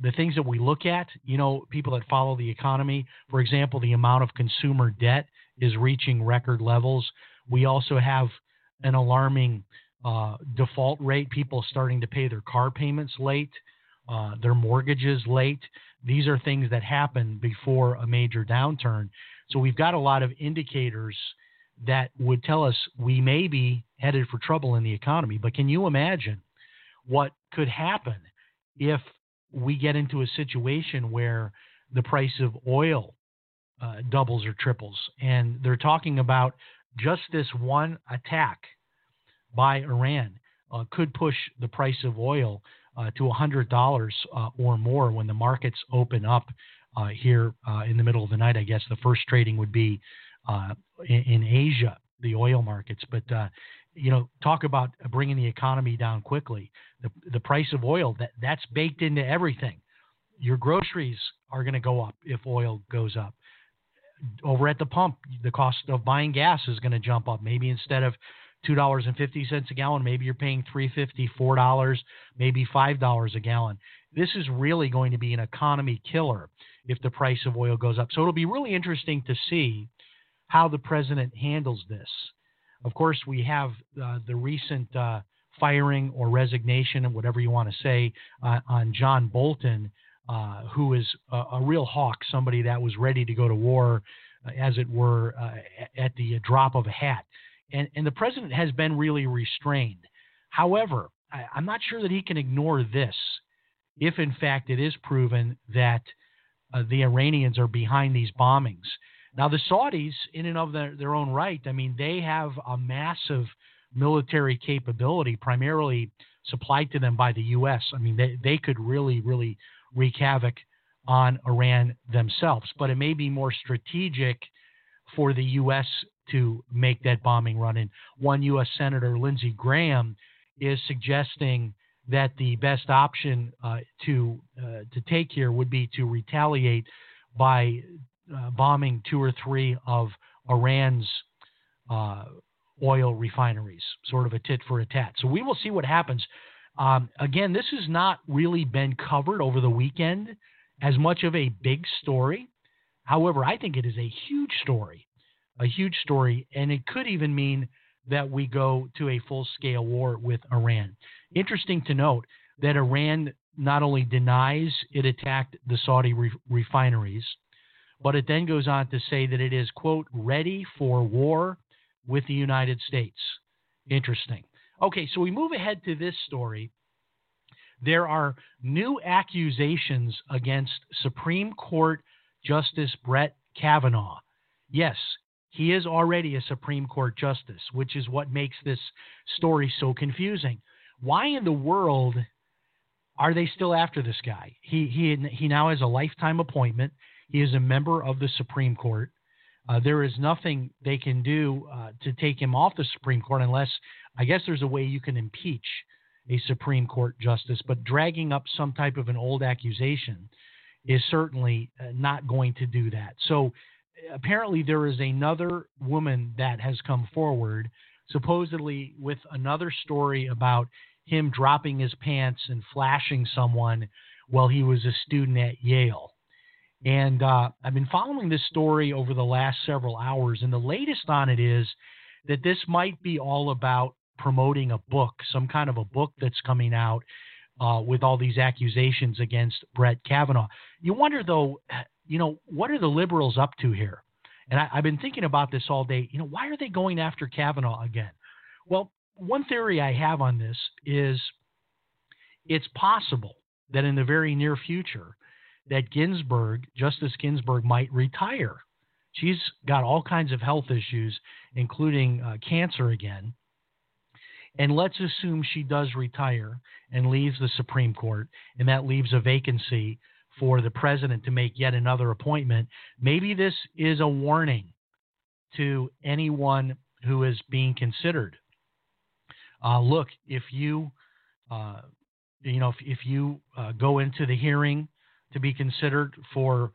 the 0.00 0.12
things 0.12 0.34
that 0.34 0.46
we 0.46 0.58
look 0.58 0.86
at. 0.86 1.06
You 1.24 1.38
know, 1.38 1.66
people 1.70 1.94
that 1.94 2.08
follow 2.08 2.36
the 2.36 2.48
economy, 2.48 3.06
for 3.30 3.40
example, 3.40 3.80
the 3.80 3.92
amount 3.92 4.22
of 4.22 4.34
consumer 4.34 4.90
debt 4.90 5.26
is 5.58 5.76
reaching 5.76 6.22
record 6.22 6.60
levels. 6.60 7.06
We 7.48 7.64
also 7.64 7.98
have 7.98 8.28
an 8.82 8.94
alarming 8.94 9.64
uh, 10.04 10.36
default 10.54 11.00
rate. 11.00 11.30
People 11.30 11.64
starting 11.70 12.00
to 12.00 12.06
pay 12.06 12.28
their 12.28 12.42
car 12.42 12.70
payments 12.70 13.14
late, 13.18 13.50
uh, 14.08 14.34
their 14.42 14.54
mortgages 14.54 15.22
late. 15.26 15.60
These 16.04 16.26
are 16.26 16.38
things 16.38 16.70
that 16.70 16.82
happen 16.82 17.38
before 17.40 17.94
a 17.94 18.06
major 18.06 18.44
downturn. 18.44 19.08
So 19.50 19.58
we've 19.58 19.76
got 19.76 19.94
a 19.94 19.98
lot 19.98 20.22
of 20.22 20.32
indicators 20.38 21.16
that 21.86 22.10
would 22.18 22.42
tell 22.42 22.64
us 22.64 22.76
we 22.98 23.20
may 23.20 23.48
be 23.48 23.84
headed 23.98 24.26
for 24.28 24.38
trouble 24.38 24.76
in 24.76 24.84
the 24.84 24.92
economy. 24.92 25.38
But 25.38 25.54
can 25.54 25.68
you 25.68 25.86
imagine 25.86 26.40
what 27.06 27.32
could 27.52 27.68
happen 27.68 28.16
if 28.78 29.00
we 29.56 29.76
get 29.76 29.96
into 29.96 30.22
a 30.22 30.26
situation 30.36 31.10
where 31.10 31.52
the 31.92 32.02
price 32.02 32.40
of 32.40 32.56
oil 32.66 33.14
uh, 33.80 33.96
doubles 34.10 34.44
or 34.44 34.54
triples? 34.58 34.98
And 35.20 35.58
they're 35.62 35.76
talking 35.76 36.18
about 36.18 36.54
just 36.98 37.22
this 37.32 37.46
one 37.58 37.98
attack 38.10 38.60
by 39.54 39.78
Iran 39.78 40.38
uh, 40.72 40.84
could 40.90 41.12
push 41.14 41.36
the 41.60 41.68
price 41.68 41.96
of 42.04 42.18
oil 42.18 42.62
uh, 42.96 43.10
to 43.16 43.24
$100 43.24 44.10
uh, 44.34 44.48
or 44.58 44.78
more 44.78 45.10
when 45.10 45.26
the 45.26 45.34
markets 45.34 45.78
open 45.92 46.24
up 46.24 46.46
uh, 46.96 47.08
here 47.08 47.52
uh, 47.68 47.82
in 47.88 47.96
the 47.96 48.02
middle 48.02 48.24
of 48.24 48.30
the 48.30 48.36
night. 48.36 48.56
I 48.56 48.62
guess 48.62 48.82
the 48.88 48.96
first 48.96 49.22
trading 49.28 49.56
would 49.58 49.72
be 49.72 50.00
in, 51.08 51.22
in, 51.22 51.44
Asia, 51.44 51.98
the 52.20 52.34
oil 52.34 52.62
markets. 52.62 53.02
But 53.10 53.30
uh, 53.30 53.48
you 53.96 54.10
know, 54.10 54.28
talk 54.42 54.64
about 54.64 54.90
bringing 55.10 55.36
the 55.36 55.46
economy 55.46 55.96
down 55.96 56.20
quickly. 56.22 56.70
The 57.02 57.10
the 57.32 57.40
price 57.40 57.72
of 57.72 57.84
oil 57.84 58.14
that 58.18 58.32
that's 58.40 58.64
baked 58.66 59.02
into 59.02 59.26
everything. 59.26 59.80
Your 60.38 60.56
groceries 60.56 61.18
are 61.50 61.64
going 61.64 61.74
to 61.74 61.80
go 61.80 62.02
up 62.02 62.14
if 62.22 62.40
oil 62.46 62.82
goes 62.90 63.16
up. 63.16 63.34
Over 64.44 64.68
at 64.68 64.78
the 64.78 64.86
pump, 64.86 65.16
the 65.42 65.50
cost 65.50 65.78
of 65.88 66.04
buying 66.04 66.32
gas 66.32 66.60
is 66.68 66.78
going 66.80 66.92
to 66.92 66.98
jump 66.98 67.28
up. 67.28 67.42
Maybe 67.42 67.70
instead 67.70 68.02
of 68.02 68.14
two 68.64 68.74
dollars 68.74 69.04
and 69.06 69.16
fifty 69.16 69.46
cents 69.46 69.70
a 69.70 69.74
gallon, 69.74 70.04
maybe 70.04 70.24
you're 70.24 70.34
paying 70.34 70.64
three 70.70 70.90
fifty, 70.94 71.30
four 71.38 71.56
dollars, 71.56 72.02
maybe 72.38 72.66
five 72.72 73.00
dollars 73.00 73.34
a 73.34 73.40
gallon. 73.40 73.78
This 74.14 74.30
is 74.34 74.48
really 74.50 74.88
going 74.88 75.12
to 75.12 75.18
be 75.18 75.34
an 75.34 75.40
economy 75.40 76.00
killer 76.10 76.48
if 76.86 77.00
the 77.02 77.10
price 77.10 77.40
of 77.46 77.56
oil 77.56 77.76
goes 77.76 77.98
up. 77.98 78.08
So 78.12 78.20
it'll 78.20 78.32
be 78.32 78.46
really 78.46 78.74
interesting 78.74 79.22
to 79.26 79.34
see 79.50 79.88
how 80.48 80.68
the 80.68 80.78
president 80.78 81.36
handles 81.36 81.84
this. 81.88 82.08
Of 82.86 82.94
course, 82.94 83.18
we 83.26 83.42
have 83.42 83.72
uh, 84.00 84.20
the 84.28 84.36
recent 84.36 84.94
uh, 84.94 85.20
firing 85.58 86.12
or 86.14 86.28
resignation, 86.30 87.12
whatever 87.12 87.40
you 87.40 87.50
want 87.50 87.68
to 87.68 87.74
say, 87.82 88.12
uh, 88.44 88.60
on 88.68 88.94
John 88.94 89.26
Bolton, 89.26 89.90
uh, 90.28 90.62
who 90.68 90.94
is 90.94 91.04
a, 91.32 91.42
a, 91.54 91.60
real 91.60 91.84
hawk, 91.84 92.18
somebody 92.30 92.62
that 92.62 92.80
was 92.80 92.96
ready 92.96 93.24
to 93.24 93.34
go 93.34 93.48
to 93.48 93.54
war, 93.56 94.02
uh, 94.46 94.52
as 94.56 94.78
it 94.78 94.88
were, 94.88 95.34
uh, 95.36 95.56
at 95.98 96.14
the 96.14 96.38
drop 96.44 96.76
of 96.76 96.86
a 96.86 96.90
hat. 96.90 97.24
And, 97.72 97.88
and 97.96 98.06
the 98.06 98.12
president 98.12 98.52
has 98.52 98.70
been 98.70 98.96
really 98.96 99.26
restrained. 99.26 100.06
However, 100.50 101.08
I, 101.32 101.44
I'm 101.56 101.64
not 101.64 101.80
sure 101.90 102.00
that 102.02 102.12
he 102.12 102.22
can 102.22 102.36
ignore 102.36 102.84
this 102.84 103.16
if, 103.98 104.20
in 104.20 104.32
fact, 104.40 104.70
it 104.70 104.78
is 104.78 104.94
proven 105.02 105.58
that 105.74 106.02
the 106.90 107.02
Iranians 107.02 107.58
are 107.58 107.66
behind 107.66 108.14
these 108.14 108.30
bombings. 108.38 108.84
Now, 109.36 109.48
the 109.48 109.60
Saudis, 109.70 110.14
in 110.32 110.46
and 110.46 110.56
of 110.56 110.72
their, 110.72 110.94
their 110.96 111.14
own 111.14 111.30
right, 111.30 111.60
I 111.66 111.72
mean, 111.72 111.94
they 111.98 112.20
have 112.20 112.52
a 112.66 112.76
massive 112.76 113.44
military 113.94 114.56
capability, 114.56 115.36
primarily 115.36 116.10
supplied 116.46 116.90
to 116.92 116.98
them 116.98 117.16
by 117.16 117.32
the 117.32 117.42
U.S. 117.42 117.82
I 117.94 117.98
mean, 117.98 118.16
they, 118.16 118.38
they 118.42 118.58
could 118.58 118.80
really, 118.80 119.20
really 119.20 119.58
wreak 119.94 120.16
havoc 120.16 120.54
on 121.06 121.38
Iran 121.46 121.94
themselves. 122.12 122.68
But 122.78 122.90
it 122.90 122.96
may 122.96 123.12
be 123.12 123.28
more 123.28 123.52
strategic 123.52 124.40
for 125.14 125.32
the 125.32 125.44
U.S. 125.44 125.86
to 126.30 126.64
make 126.72 127.02
that 127.02 127.22
bombing 127.22 127.58
run. 127.58 127.76
And 127.76 127.90
one 128.18 128.42
U.S. 128.42 128.68
Senator, 128.78 129.18
Lindsey 129.18 129.52
Graham, 129.56 130.16
is 130.60 130.78
suggesting 130.86 131.74
that 132.08 132.30
the 132.38 132.56
best 132.56 132.88
option 132.88 133.52
uh, 133.62 133.78
to 134.06 134.38
uh, 134.58 134.80
to 134.92 135.00
take 135.08 135.30
here 135.32 135.52
would 135.52 135.68
be 135.68 135.90
to 135.94 136.04
retaliate 136.04 136.86
by 137.36 137.82
uh, 138.34 138.50
bombing 138.50 139.02
two 139.08 139.22
or 139.22 139.32
three 139.44 139.76
of 139.86 140.08
Iran's 140.48 141.08
uh, 141.90 142.24
oil 142.82 143.14
refineries, 143.14 143.82
sort 144.06 144.26
of 144.26 144.32
a 144.32 144.38
tit 144.40 144.60
for 144.66 144.80
a 144.80 144.86
tat. 144.86 145.14
So 145.18 145.28
we 145.28 145.42
will 145.42 145.56
see 145.62 145.70
what 145.70 145.84
happens. 145.84 146.24
Um, 146.78 147.08
again, 147.20 147.52
this 147.52 147.66
has 147.70 147.88
not 147.88 148.20
really 148.28 148.64
been 148.64 148.94
covered 148.96 149.40
over 149.40 149.60
the 149.60 149.70
weekend 149.70 150.36
as 150.82 150.98
much 150.98 151.22
of 151.22 151.34
a 151.34 151.48
big 151.62 151.84
story. 152.02 152.48
However, 153.04 153.44
I 153.44 153.56
think 153.56 153.76
it 153.76 153.86
is 153.86 153.96
a 153.96 154.12
huge 154.28 154.52
story, 154.62 155.06
a 155.58 155.66
huge 155.66 155.96
story, 156.02 156.46
and 156.54 156.70
it 156.70 156.84
could 156.86 157.06
even 157.06 157.34
mean 157.34 157.68
that 158.08 158.30
we 158.30 158.46
go 158.46 158.88
to 158.98 159.08
a 159.08 159.20
full 159.28 159.46
scale 159.54 159.86
war 159.86 160.18
with 160.18 160.40
Iran. 160.52 160.96
Interesting 161.34 161.82
to 161.86 161.94
note 161.94 162.26
that 162.60 162.76
Iran 162.76 163.32
not 163.56 163.82
only 163.82 164.04
denies 164.04 164.72
it 164.92 165.04
attacked 165.04 165.56
the 165.66 165.78
Saudi 165.84 166.12
re- 166.12 166.30
refineries, 166.48 167.24
but 168.02 168.14
it 168.14 168.26
then 168.28 168.46
goes 168.46 168.68
on 168.68 168.88
to 168.88 169.00
say 169.10 169.26
that 169.26 169.40
it 169.40 169.52
is, 169.52 169.70
quote, 169.70 170.06
ready 170.12 170.64
for 170.78 171.02
war 171.02 171.58
with 172.06 172.26
the 172.26 172.34
United 172.34 172.80
States. 172.86 173.18
Interesting. 173.90 174.44
Okay, 174.82 175.08
so 175.12 175.20
we 175.20 175.30
move 175.30 175.52
ahead 175.52 175.82
to 175.84 175.94
this 175.94 176.14
story. 176.26 176.70
There 177.82 178.08
are 178.08 178.34
new 178.62 179.00
accusations 179.04 180.16
against 180.30 180.72
Supreme 181.02 181.52
Court 181.54 182.02
Justice 182.44 182.94
Brett 183.04 183.36
Kavanaugh. 183.58 184.18
Yes, 184.70 184.96
he 185.50 185.72
is 185.72 185.86
already 185.86 186.36
a 186.36 186.42
Supreme 186.42 186.86
Court 186.86 187.16
justice, 187.16 187.62
which 187.72 187.96
is 187.96 188.08
what 188.08 188.30
makes 188.30 188.56
this 188.64 188.78
story 189.36 189.72
so 189.80 189.94
confusing. 189.94 190.60
Why 191.00 191.26
in 191.26 191.44
the 191.44 191.52
world 191.52 192.16
are 193.18 193.34
they 193.34 193.46
still 193.54 193.74
after 193.74 194.02
this 194.02 194.20
guy? 194.24 194.56
He 194.60 194.86
he 194.86 195.16
he 195.30 195.48
now 195.48 195.70
has 195.70 195.80
a 195.80 195.86
lifetime 195.86 196.40
appointment. 196.40 196.92
He 197.28 197.42
is 197.42 197.54
a 197.54 197.60
member 197.60 198.02
of 198.02 198.18
the 198.18 198.28
Supreme 198.36 198.76
Court. 198.76 199.10
Uh, 199.68 199.80
there 199.80 200.04
is 200.04 200.12
nothing 200.18 200.70
they 200.84 200.96
can 200.96 201.22
do 201.22 201.68
uh, 201.72 201.90
to 202.02 202.12
take 202.12 202.40
him 202.40 202.54
off 202.54 202.76
the 202.76 202.84
Supreme 202.92 203.20
Court 203.20 203.42
unless, 203.42 203.70
I 204.16 204.24
guess, 204.24 204.42
there's 204.46 204.62
a 204.62 204.66
way 204.66 204.84
you 204.84 205.00
can 205.00 205.16
impeach 205.16 205.66
a 206.30 206.38
Supreme 206.46 206.86
Court 206.86 207.18
justice. 207.20 207.60
But 207.66 207.84
dragging 207.84 208.32
up 208.32 208.44
some 208.56 208.72
type 208.72 208.96
of 208.96 209.08
an 209.08 209.16
old 209.16 209.42
accusation 209.42 210.28
is 210.86 211.02
certainly 211.10 211.70
uh, 211.80 211.86
not 211.94 212.28
going 212.28 212.54
to 212.54 212.66
do 212.66 212.90
that. 212.90 213.16
So 213.26 213.52
apparently, 214.12 214.62
there 214.62 214.86
is 214.86 215.00
another 215.00 215.66
woman 215.80 216.32
that 216.38 216.60
has 216.60 216.80
come 216.86 217.08
forward, 217.12 217.68
supposedly 218.10 218.94
with 219.00 219.18
another 219.32 219.72
story 219.82 220.28
about 220.28 220.68
him 221.06 221.30
dropping 221.30 221.80
his 221.80 221.94
pants 221.96 222.40
and 222.48 222.62
flashing 222.72 223.26
someone 223.34 223.88
while 224.28 224.48
he 224.48 224.62
was 224.62 224.84
a 224.84 224.92
student 225.06 225.38
at 225.38 225.62
Yale. 225.62 226.12
And 226.84 227.22
uh, 227.22 227.50
I've 227.64 227.74
been 227.74 227.88
following 227.90 228.28
this 228.28 228.44
story 228.48 228.92
over 228.92 229.14
the 229.14 229.24
last 229.24 229.58
several 229.64 229.96
hours, 229.96 230.40
and 230.42 230.52
the 230.52 230.58
latest 230.58 231.08
on 231.08 231.28
it 231.28 231.40
is 231.40 231.66
that 232.28 232.42
this 232.42 232.58
might 232.68 233.00
be 233.02 233.18
all 233.18 233.50
about 233.50 233.94
promoting 234.18 234.72
a 234.72 234.78
book, 234.88 235.14
some 235.32 235.48
kind 235.48 235.70
of 235.70 235.78
a 235.78 235.84
book 235.84 236.12
that's 236.20 236.40
coming 236.44 236.74
out 236.74 237.02
uh, 237.60 237.80
with 237.84 238.02
all 238.02 238.18
these 238.18 238.38
accusations 238.38 239.20
against 239.20 239.56
Brett 239.74 239.98
Kavanaugh. 240.04 240.48
You 240.80 240.94
wonder, 240.94 241.22
though, 241.24 241.60
you 242.06 242.18
know, 242.18 242.38
what 242.46 242.70
are 242.70 242.78
the 242.78 242.86
liberals 242.86 243.38
up 243.38 243.50
to 243.60 243.72
here? 243.72 244.02
And 244.50 244.60
I, 244.60 244.68
have 244.72 244.84
been 244.84 244.98
thinking 244.98 245.24
about 245.24 245.50
this 245.50 245.64
all 245.68 245.84
day. 245.84 246.08
You 246.12 246.20
know, 246.20 246.26
why 246.26 246.48
are 246.48 246.56
they 246.56 246.68
going 246.68 247.00
after 247.00 247.26
Kavanaugh 247.26 247.82
again? 247.82 248.10
Well, 248.68 248.92
one 249.14 249.44
theory 249.44 249.80
I 249.80 249.92
have 249.92 250.20
on 250.20 250.38
this 250.38 250.56
is 250.84 251.20
it's 252.46 252.68
possible 252.74 253.34
that 253.72 253.84
in 253.84 253.96
the 253.96 254.04
very 254.04 254.34
near 254.34 254.56
future, 254.56 255.16
that 255.70 255.90
Ginsburg, 255.90 256.66
Justice 256.76 257.12
Ginsburg, 257.18 257.64
might 257.64 257.92
retire. 257.92 258.56
She's 259.12 259.38
got 259.66 259.84
all 259.84 260.02
kinds 260.02 260.32
of 260.32 260.40
health 260.40 260.66
issues, 260.70 261.18
including 261.54 262.20
uh, 262.20 262.36
cancer 262.46 262.90
again. 262.90 263.32
And 264.58 264.74
let's 264.74 264.98
assume 265.00 265.42
she 265.42 265.62
does 265.62 265.88
retire 265.94 266.58
and 266.92 267.10
leaves 267.10 267.38
the 267.38 267.50
Supreme 267.56 267.94
Court, 267.94 268.28
and 268.58 268.68
that 268.68 268.86
leaves 268.86 269.12
a 269.12 269.20
vacancy 269.20 269.98
for 270.38 270.60
the 270.60 270.70
president 270.70 271.24
to 271.24 271.30
make 271.30 271.58
yet 271.58 271.74
another 271.74 272.10
appointment. 272.10 272.68
Maybe 273.00 273.34
this 273.34 273.54
is 273.76 274.00
a 274.00 274.08
warning 274.08 274.72
to 275.56 275.90
anyone 276.04 276.76
who 277.04 277.24
is 277.24 277.40
being 277.50 277.74
considered. 277.74 278.36
Uh, 279.64 279.80
look, 279.80 280.08
if 280.26 280.42
you, 280.50 280.90
uh, 281.50 281.80
you 282.42 282.60
know, 282.60 282.68
if, 282.68 282.76
if 282.80 282.98
you 283.04 283.40
uh, 283.56 283.72
go 283.72 283.98
into 283.98 284.26
the 284.26 284.36
hearing 284.36 284.88
to 285.36 285.40
be 285.40 285.54
considered 285.54 286.14
for 286.34 286.72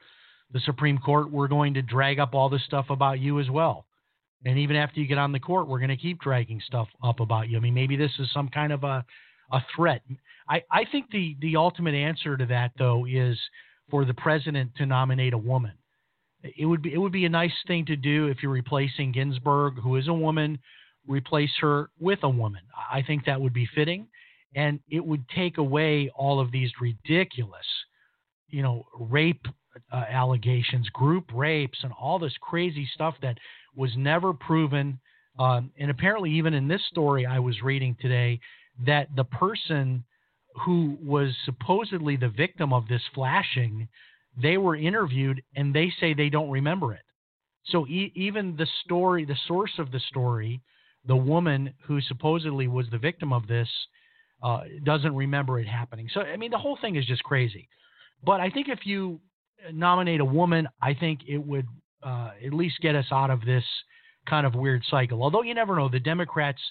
the 0.53 0.59
Supreme 0.61 0.97
Court, 0.97 1.31
we're 1.31 1.47
going 1.47 1.73
to 1.73 1.81
drag 1.81 2.19
up 2.19 2.33
all 2.33 2.49
this 2.49 2.63
stuff 2.65 2.85
about 2.89 3.19
you 3.19 3.39
as 3.39 3.49
well. 3.49 3.85
And 4.45 4.57
even 4.57 4.75
after 4.75 4.99
you 4.99 5.07
get 5.07 5.17
on 5.17 5.31
the 5.31 5.39
court, 5.39 5.67
we're 5.67 5.79
going 5.79 5.89
to 5.89 5.97
keep 5.97 6.19
dragging 6.19 6.61
stuff 6.65 6.87
up 7.03 7.19
about 7.19 7.49
you. 7.49 7.57
I 7.57 7.59
mean, 7.59 7.73
maybe 7.73 7.95
this 7.95 8.11
is 8.19 8.27
some 8.33 8.49
kind 8.49 8.73
of 8.73 8.83
a, 8.83 9.05
a 9.51 9.59
threat. 9.75 10.01
I, 10.49 10.63
I 10.71 10.85
think 10.91 11.11
the, 11.11 11.37
the 11.41 11.55
ultimate 11.55 11.93
answer 11.93 12.35
to 12.37 12.45
that, 12.47 12.71
though, 12.77 13.05
is 13.05 13.37
for 13.89 14.05
the 14.05 14.13
president 14.13 14.71
to 14.77 14.85
nominate 14.85 15.33
a 15.33 15.37
woman. 15.37 15.73
It 16.43 16.65
would 16.65 16.81
be 16.81 16.91
it 16.91 16.97
would 16.97 17.11
be 17.11 17.25
a 17.25 17.29
nice 17.29 17.53
thing 17.67 17.85
to 17.85 17.95
do 17.95 18.27
if 18.27 18.37
you're 18.41 18.51
replacing 18.51 19.11
Ginsburg, 19.11 19.75
who 19.77 19.95
is 19.97 20.07
a 20.07 20.13
woman, 20.13 20.57
replace 21.07 21.51
her 21.59 21.91
with 21.99 22.19
a 22.23 22.29
woman. 22.29 22.61
I 22.91 23.03
think 23.03 23.25
that 23.25 23.39
would 23.39 23.53
be 23.53 23.69
fitting, 23.75 24.07
and 24.55 24.79
it 24.89 25.05
would 25.05 25.23
take 25.29 25.59
away 25.59 26.09
all 26.15 26.39
of 26.39 26.51
these 26.51 26.71
ridiculous, 26.81 27.65
you 28.51 28.61
know, 28.61 28.85
rape 28.99 29.45
uh, 29.91 30.03
allegations, 30.09 30.89
group 30.89 31.25
rapes, 31.33 31.79
and 31.83 31.93
all 31.99 32.19
this 32.19 32.35
crazy 32.41 32.87
stuff 32.93 33.15
that 33.21 33.37
was 33.75 33.91
never 33.97 34.33
proven. 34.33 34.99
Um, 35.39 35.71
and 35.79 35.89
apparently, 35.89 36.31
even 36.31 36.53
in 36.53 36.67
this 36.67 36.81
story 36.89 37.25
I 37.25 37.39
was 37.39 37.61
reading 37.61 37.95
today, 38.01 38.39
that 38.85 39.07
the 39.15 39.23
person 39.23 40.03
who 40.65 40.97
was 41.01 41.33
supposedly 41.45 42.17
the 42.17 42.29
victim 42.29 42.73
of 42.73 42.87
this 42.87 43.01
flashing, 43.15 43.87
they 44.41 44.57
were 44.57 44.75
interviewed 44.75 45.41
and 45.55 45.73
they 45.73 45.91
say 45.99 46.13
they 46.13 46.29
don't 46.29 46.49
remember 46.49 46.93
it. 46.93 47.01
So 47.65 47.87
e- 47.87 48.11
even 48.15 48.55
the 48.57 48.67
story, 48.83 49.23
the 49.23 49.37
source 49.47 49.71
of 49.77 49.91
the 49.91 49.99
story, 49.99 50.61
the 51.05 51.15
woman 51.15 51.73
who 51.85 52.01
supposedly 52.01 52.67
was 52.67 52.87
the 52.91 52.97
victim 52.97 53.31
of 53.31 53.47
this, 53.47 53.69
uh, 54.43 54.61
doesn't 54.83 55.15
remember 55.15 55.59
it 55.59 55.67
happening. 55.67 56.09
So 56.13 56.21
I 56.21 56.35
mean, 56.37 56.51
the 56.51 56.57
whole 56.57 56.77
thing 56.81 56.95
is 56.95 57.05
just 57.05 57.23
crazy. 57.23 57.69
But 58.23 58.39
I 58.39 58.49
think 58.49 58.67
if 58.69 58.85
you 58.85 59.19
nominate 59.73 60.19
a 60.19 60.25
woman, 60.25 60.67
I 60.81 60.93
think 60.93 61.21
it 61.27 61.37
would 61.37 61.67
uh, 62.03 62.31
at 62.45 62.53
least 62.53 62.79
get 62.81 62.95
us 62.95 63.05
out 63.11 63.29
of 63.29 63.45
this 63.45 63.63
kind 64.27 64.45
of 64.45 64.55
weird 64.55 64.83
cycle. 64.89 65.23
Although 65.23 65.43
you 65.43 65.53
never 65.53 65.75
know, 65.75 65.89
the 65.89 65.99
Democrats 65.99 66.61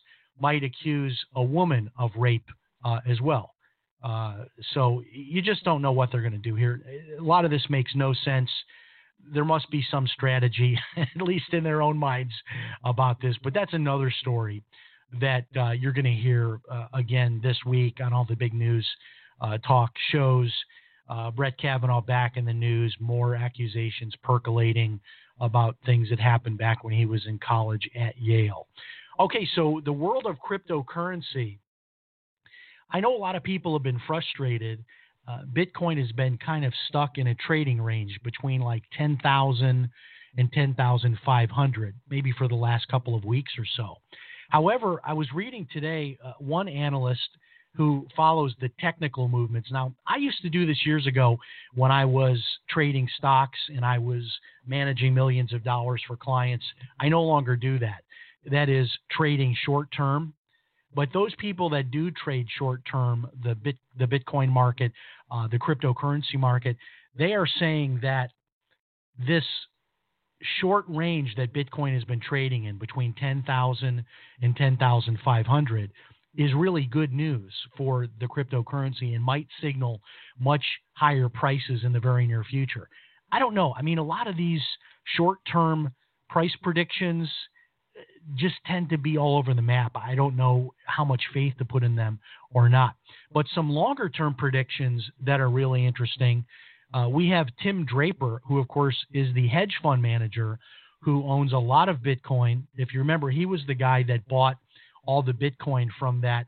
might 0.40 0.64
accuse 0.64 1.18
a 1.34 1.42
woman 1.42 1.90
of 1.98 2.10
rape 2.16 2.46
uh, 2.84 3.00
as 3.08 3.20
well. 3.20 3.54
Uh, 4.02 4.44
so 4.72 5.02
you 5.12 5.42
just 5.42 5.62
don't 5.64 5.82
know 5.82 5.92
what 5.92 6.10
they're 6.10 6.22
going 6.22 6.32
to 6.32 6.38
do 6.38 6.54
here. 6.54 6.80
A 7.18 7.22
lot 7.22 7.44
of 7.44 7.50
this 7.50 7.64
makes 7.68 7.94
no 7.94 8.14
sense. 8.14 8.48
There 9.34 9.44
must 9.44 9.70
be 9.70 9.84
some 9.90 10.06
strategy, 10.06 10.78
at 10.96 11.22
least 11.22 11.52
in 11.52 11.62
their 11.62 11.82
own 11.82 11.98
minds, 11.98 12.32
about 12.84 13.20
this. 13.20 13.36
But 13.42 13.52
that's 13.52 13.74
another 13.74 14.10
story 14.10 14.62
that 15.20 15.44
uh, 15.56 15.72
you're 15.72 15.92
going 15.92 16.04
to 16.04 16.10
hear 16.10 16.60
uh, 16.70 16.86
again 16.94 17.40
this 17.42 17.58
week 17.66 17.98
on 18.02 18.12
all 18.12 18.24
the 18.26 18.36
big 18.36 18.54
news 18.54 18.88
uh, 19.40 19.58
talk 19.58 19.90
shows. 20.10 20.52
Uh, 21.10 21.30
Brett 21.30 21.58
Kavanaugh 21.58 22.00
back 22.00 22.36
in 22.36 22.44
the 22.44 22.52
news, 22.52 22.96
more 23.00 23.34
accusations 23.34 24.14
percolating 24.22 25.00
about 25.40 25.76
things 25.84 26.08
that 26.10 26.20
happened 26.20 26.56
back 26.56 26.84
when 26.84 26.94
he 26.94 27.04
was 27.04 27.26
in 27.26 27.38
college 27.38 27.88
at 27.98 28.16
Yale. 28.16 28.68
Okay, 29.18 29.46
so 29.54 29.80
the 29.84 29.92
world 29.92 30.24
of 30.26 30.36
cryptocurrency. 30.38 31.58
I 32.92 33.00
know 33.00 33.16
a 33.16 33.18
lot 33.18 33.34
of 33.34 33.42
people 33.42 33.72
have 33.74 33.82
been 33.82 34.00
frustrated. 34.06 34.84
Uh, 35.26 35.40
Bitcoin 35.52 35.98
has 35.98 36.12
been 36.12 36.38
kind 36.38 36.64
of 36.64 36.72
stuck 36.88 37.18
in 37.18 37.26
a 37.28 37.34
trading 37.34 37.80
range 37.80 38.18
between 38.22 38.60
like 38.60 38.82
10,000 38.96 39.90
and 40.38 40.52
10,500, 40.52 41.94
maybe 42.08 42.32
for 42.38 42.46
the 42.46 42.54
last 42.54 42.86
couple 42.88 43.16
of 43.16 43.24
weeks 43.24 43.52
or 43.58 43.64
so. 43.76 43.96
However, 44.50 45.00
I 45.04 45.12
was 45.12 45.28
reading 45.34 45.66
today 45.72 46.18
uh, 46.24 46.32
one 46.38 46.68
analyst 46.68 47.28
who 47.76 48.06
follows 48.16 48.54
the 48.60 48.70
technical 48.80 49.28
movements. 49.28 49.70
Now, 49.70 49.94
I 50.06 50.16
used 50.16 50.42
to 50.42 50.50
do 50.50 50.66
this 50.66 50.84
years 50.84 51.06
ago 51.06 51.38
when 51.74 51.92
I 51.92 52.04
was 52.04 52.42
trading 52.68 53.08
stocks 53.16 53.58
and 53.68 53.84
I 53.84 53.98
was 53.98 54.24
managing 54.66 55.14
millions 55.14 55.52
of 55.52 55.62
dollars 55.62 56.02
for 56.06 56.16
clients. 56.16 56.64
I 56.98 57.08
no 57.08 57.22
longer 57.22 57.56
do 57.56 57.78
that. 57.78 58.02
That 58.50 58.68
is 58.68 58.90
trading 59.10 59.56
short 59.64 59.88
term. 59.96 60.34
But 60.94 61.10
those 61.12 61.32
people 61.36 61.70
that 61.70 61.92
do 61.92 62.10
trade 62.10 62.48
short 62.58 62.80
term, 62.90 63.28
the 63.44 63.54
bit, 63.54 63.76
the 63.98 64.06
Bitcoin 64.06 64.48
market, 64.48 64.90
uh, 65.30 65.46
the 65.46 65.58
cryptocurrency 65.58 66.34
market, 66.36 66.76
they 67.16 67.34
are 67.34 67.46
saying 67.46 68.00
that 68.02 68.30
this 69.26 69.44
short 70.60 70.84
range 70.88 71.34
that 71.36 71.52
Bitcoin 71.52 71.94
has 71.94 72.04
been 72.04 72.20
trading 72.20 72.64
in 72.64 72.78
between 72.78 73.14
10,000 73.14 74.04
and 74.42 74.56
10,500 74.56 75.92
is 76.36 76.54
really 76.54 76.86
good 76.86 77.12
news 77.12 77.52
for 77.76 78.06
the 78.20 78.26
cryptocurrency 78.26 79.14
and 79.14 79.22
might 79.22 79.46
signal 79.60 80.00
much 80.38 80.64
higher 80.92 81.28
prices 81.28 81.82
in 81.84 81.92
the 81.92 82.00
very 82.00 82.26
near 82.26 82.44
future. 82.44 82.88
I 83.32 83.38
don't 83.38 83.54
know. 83.54 83.74
I 83.76 83.82
mean, 83.82 83.98
a 83.98 84.04
lot 84.04 84.26
of 84.26 84.36
these 84.36 84.62
short 85.16 85.38
term 85.50 85.92
price 86.28 86.54
predictions 86.62 87.28
uh, 87.98 88.02
just 88.36 88.54
tend 88.66 88.90
to 88.90 88.98
be 88.98 89.18
all 89.18 89.36
over 89.38 89.54
the 89.54 89.62
map. 89.62 89.92
I 89.96 90.14
don't 90.14 90.36
know 90.36 90.72
how 90.86 91.04
much 91.04 91.22
faith 91.34 91.54
to 91.58 91.64
put 91.64 91.82
in 91.82 91.96
them 91.96 92.20
or 92.52 92.68
not. 92.68 92.94
But 93.32 93.46
some 93.54 93.70
longer 93.70 94.08
term 94.08 94.34
predictions 94.34 95.04
that 95.24 95.40
are 95.40 95.50
really 95.50 95.86
interesting. 95.86 96.44
Uh, 96.92 97.08
we 97.08 97.28
have 97.28 97.46
Tim 97.62 97.84
Draper, 97.84 98.40
who, 98.44 98.58
of 98.58 98.68
course, 98.68 98.96
is 99.12 99.32
the 99.34 99.48
hedge 99.48 99.76
fund 99.82 100.02
manager 100.02 100.58
who 101.02 101.24
owns 101.24 101.52
a 101.52 101.58
lot 101.58 101.88
of 101.88 101.98
Bitcoin. 101.98 102.62
If 102.76 102.92
you 102.92 103.00
remember, 103.00 103.30
he 103.30 103.46
was 103.46 103.60
the 103.66 103.74
guy 103.74 104.04
that 104.08 104.26
bought 104.28 104.56
all 105.06 105.22
the 105.22 105.32
Bitcoin 105.32 105.88
from 105.98 106.20
that 106.22 106.46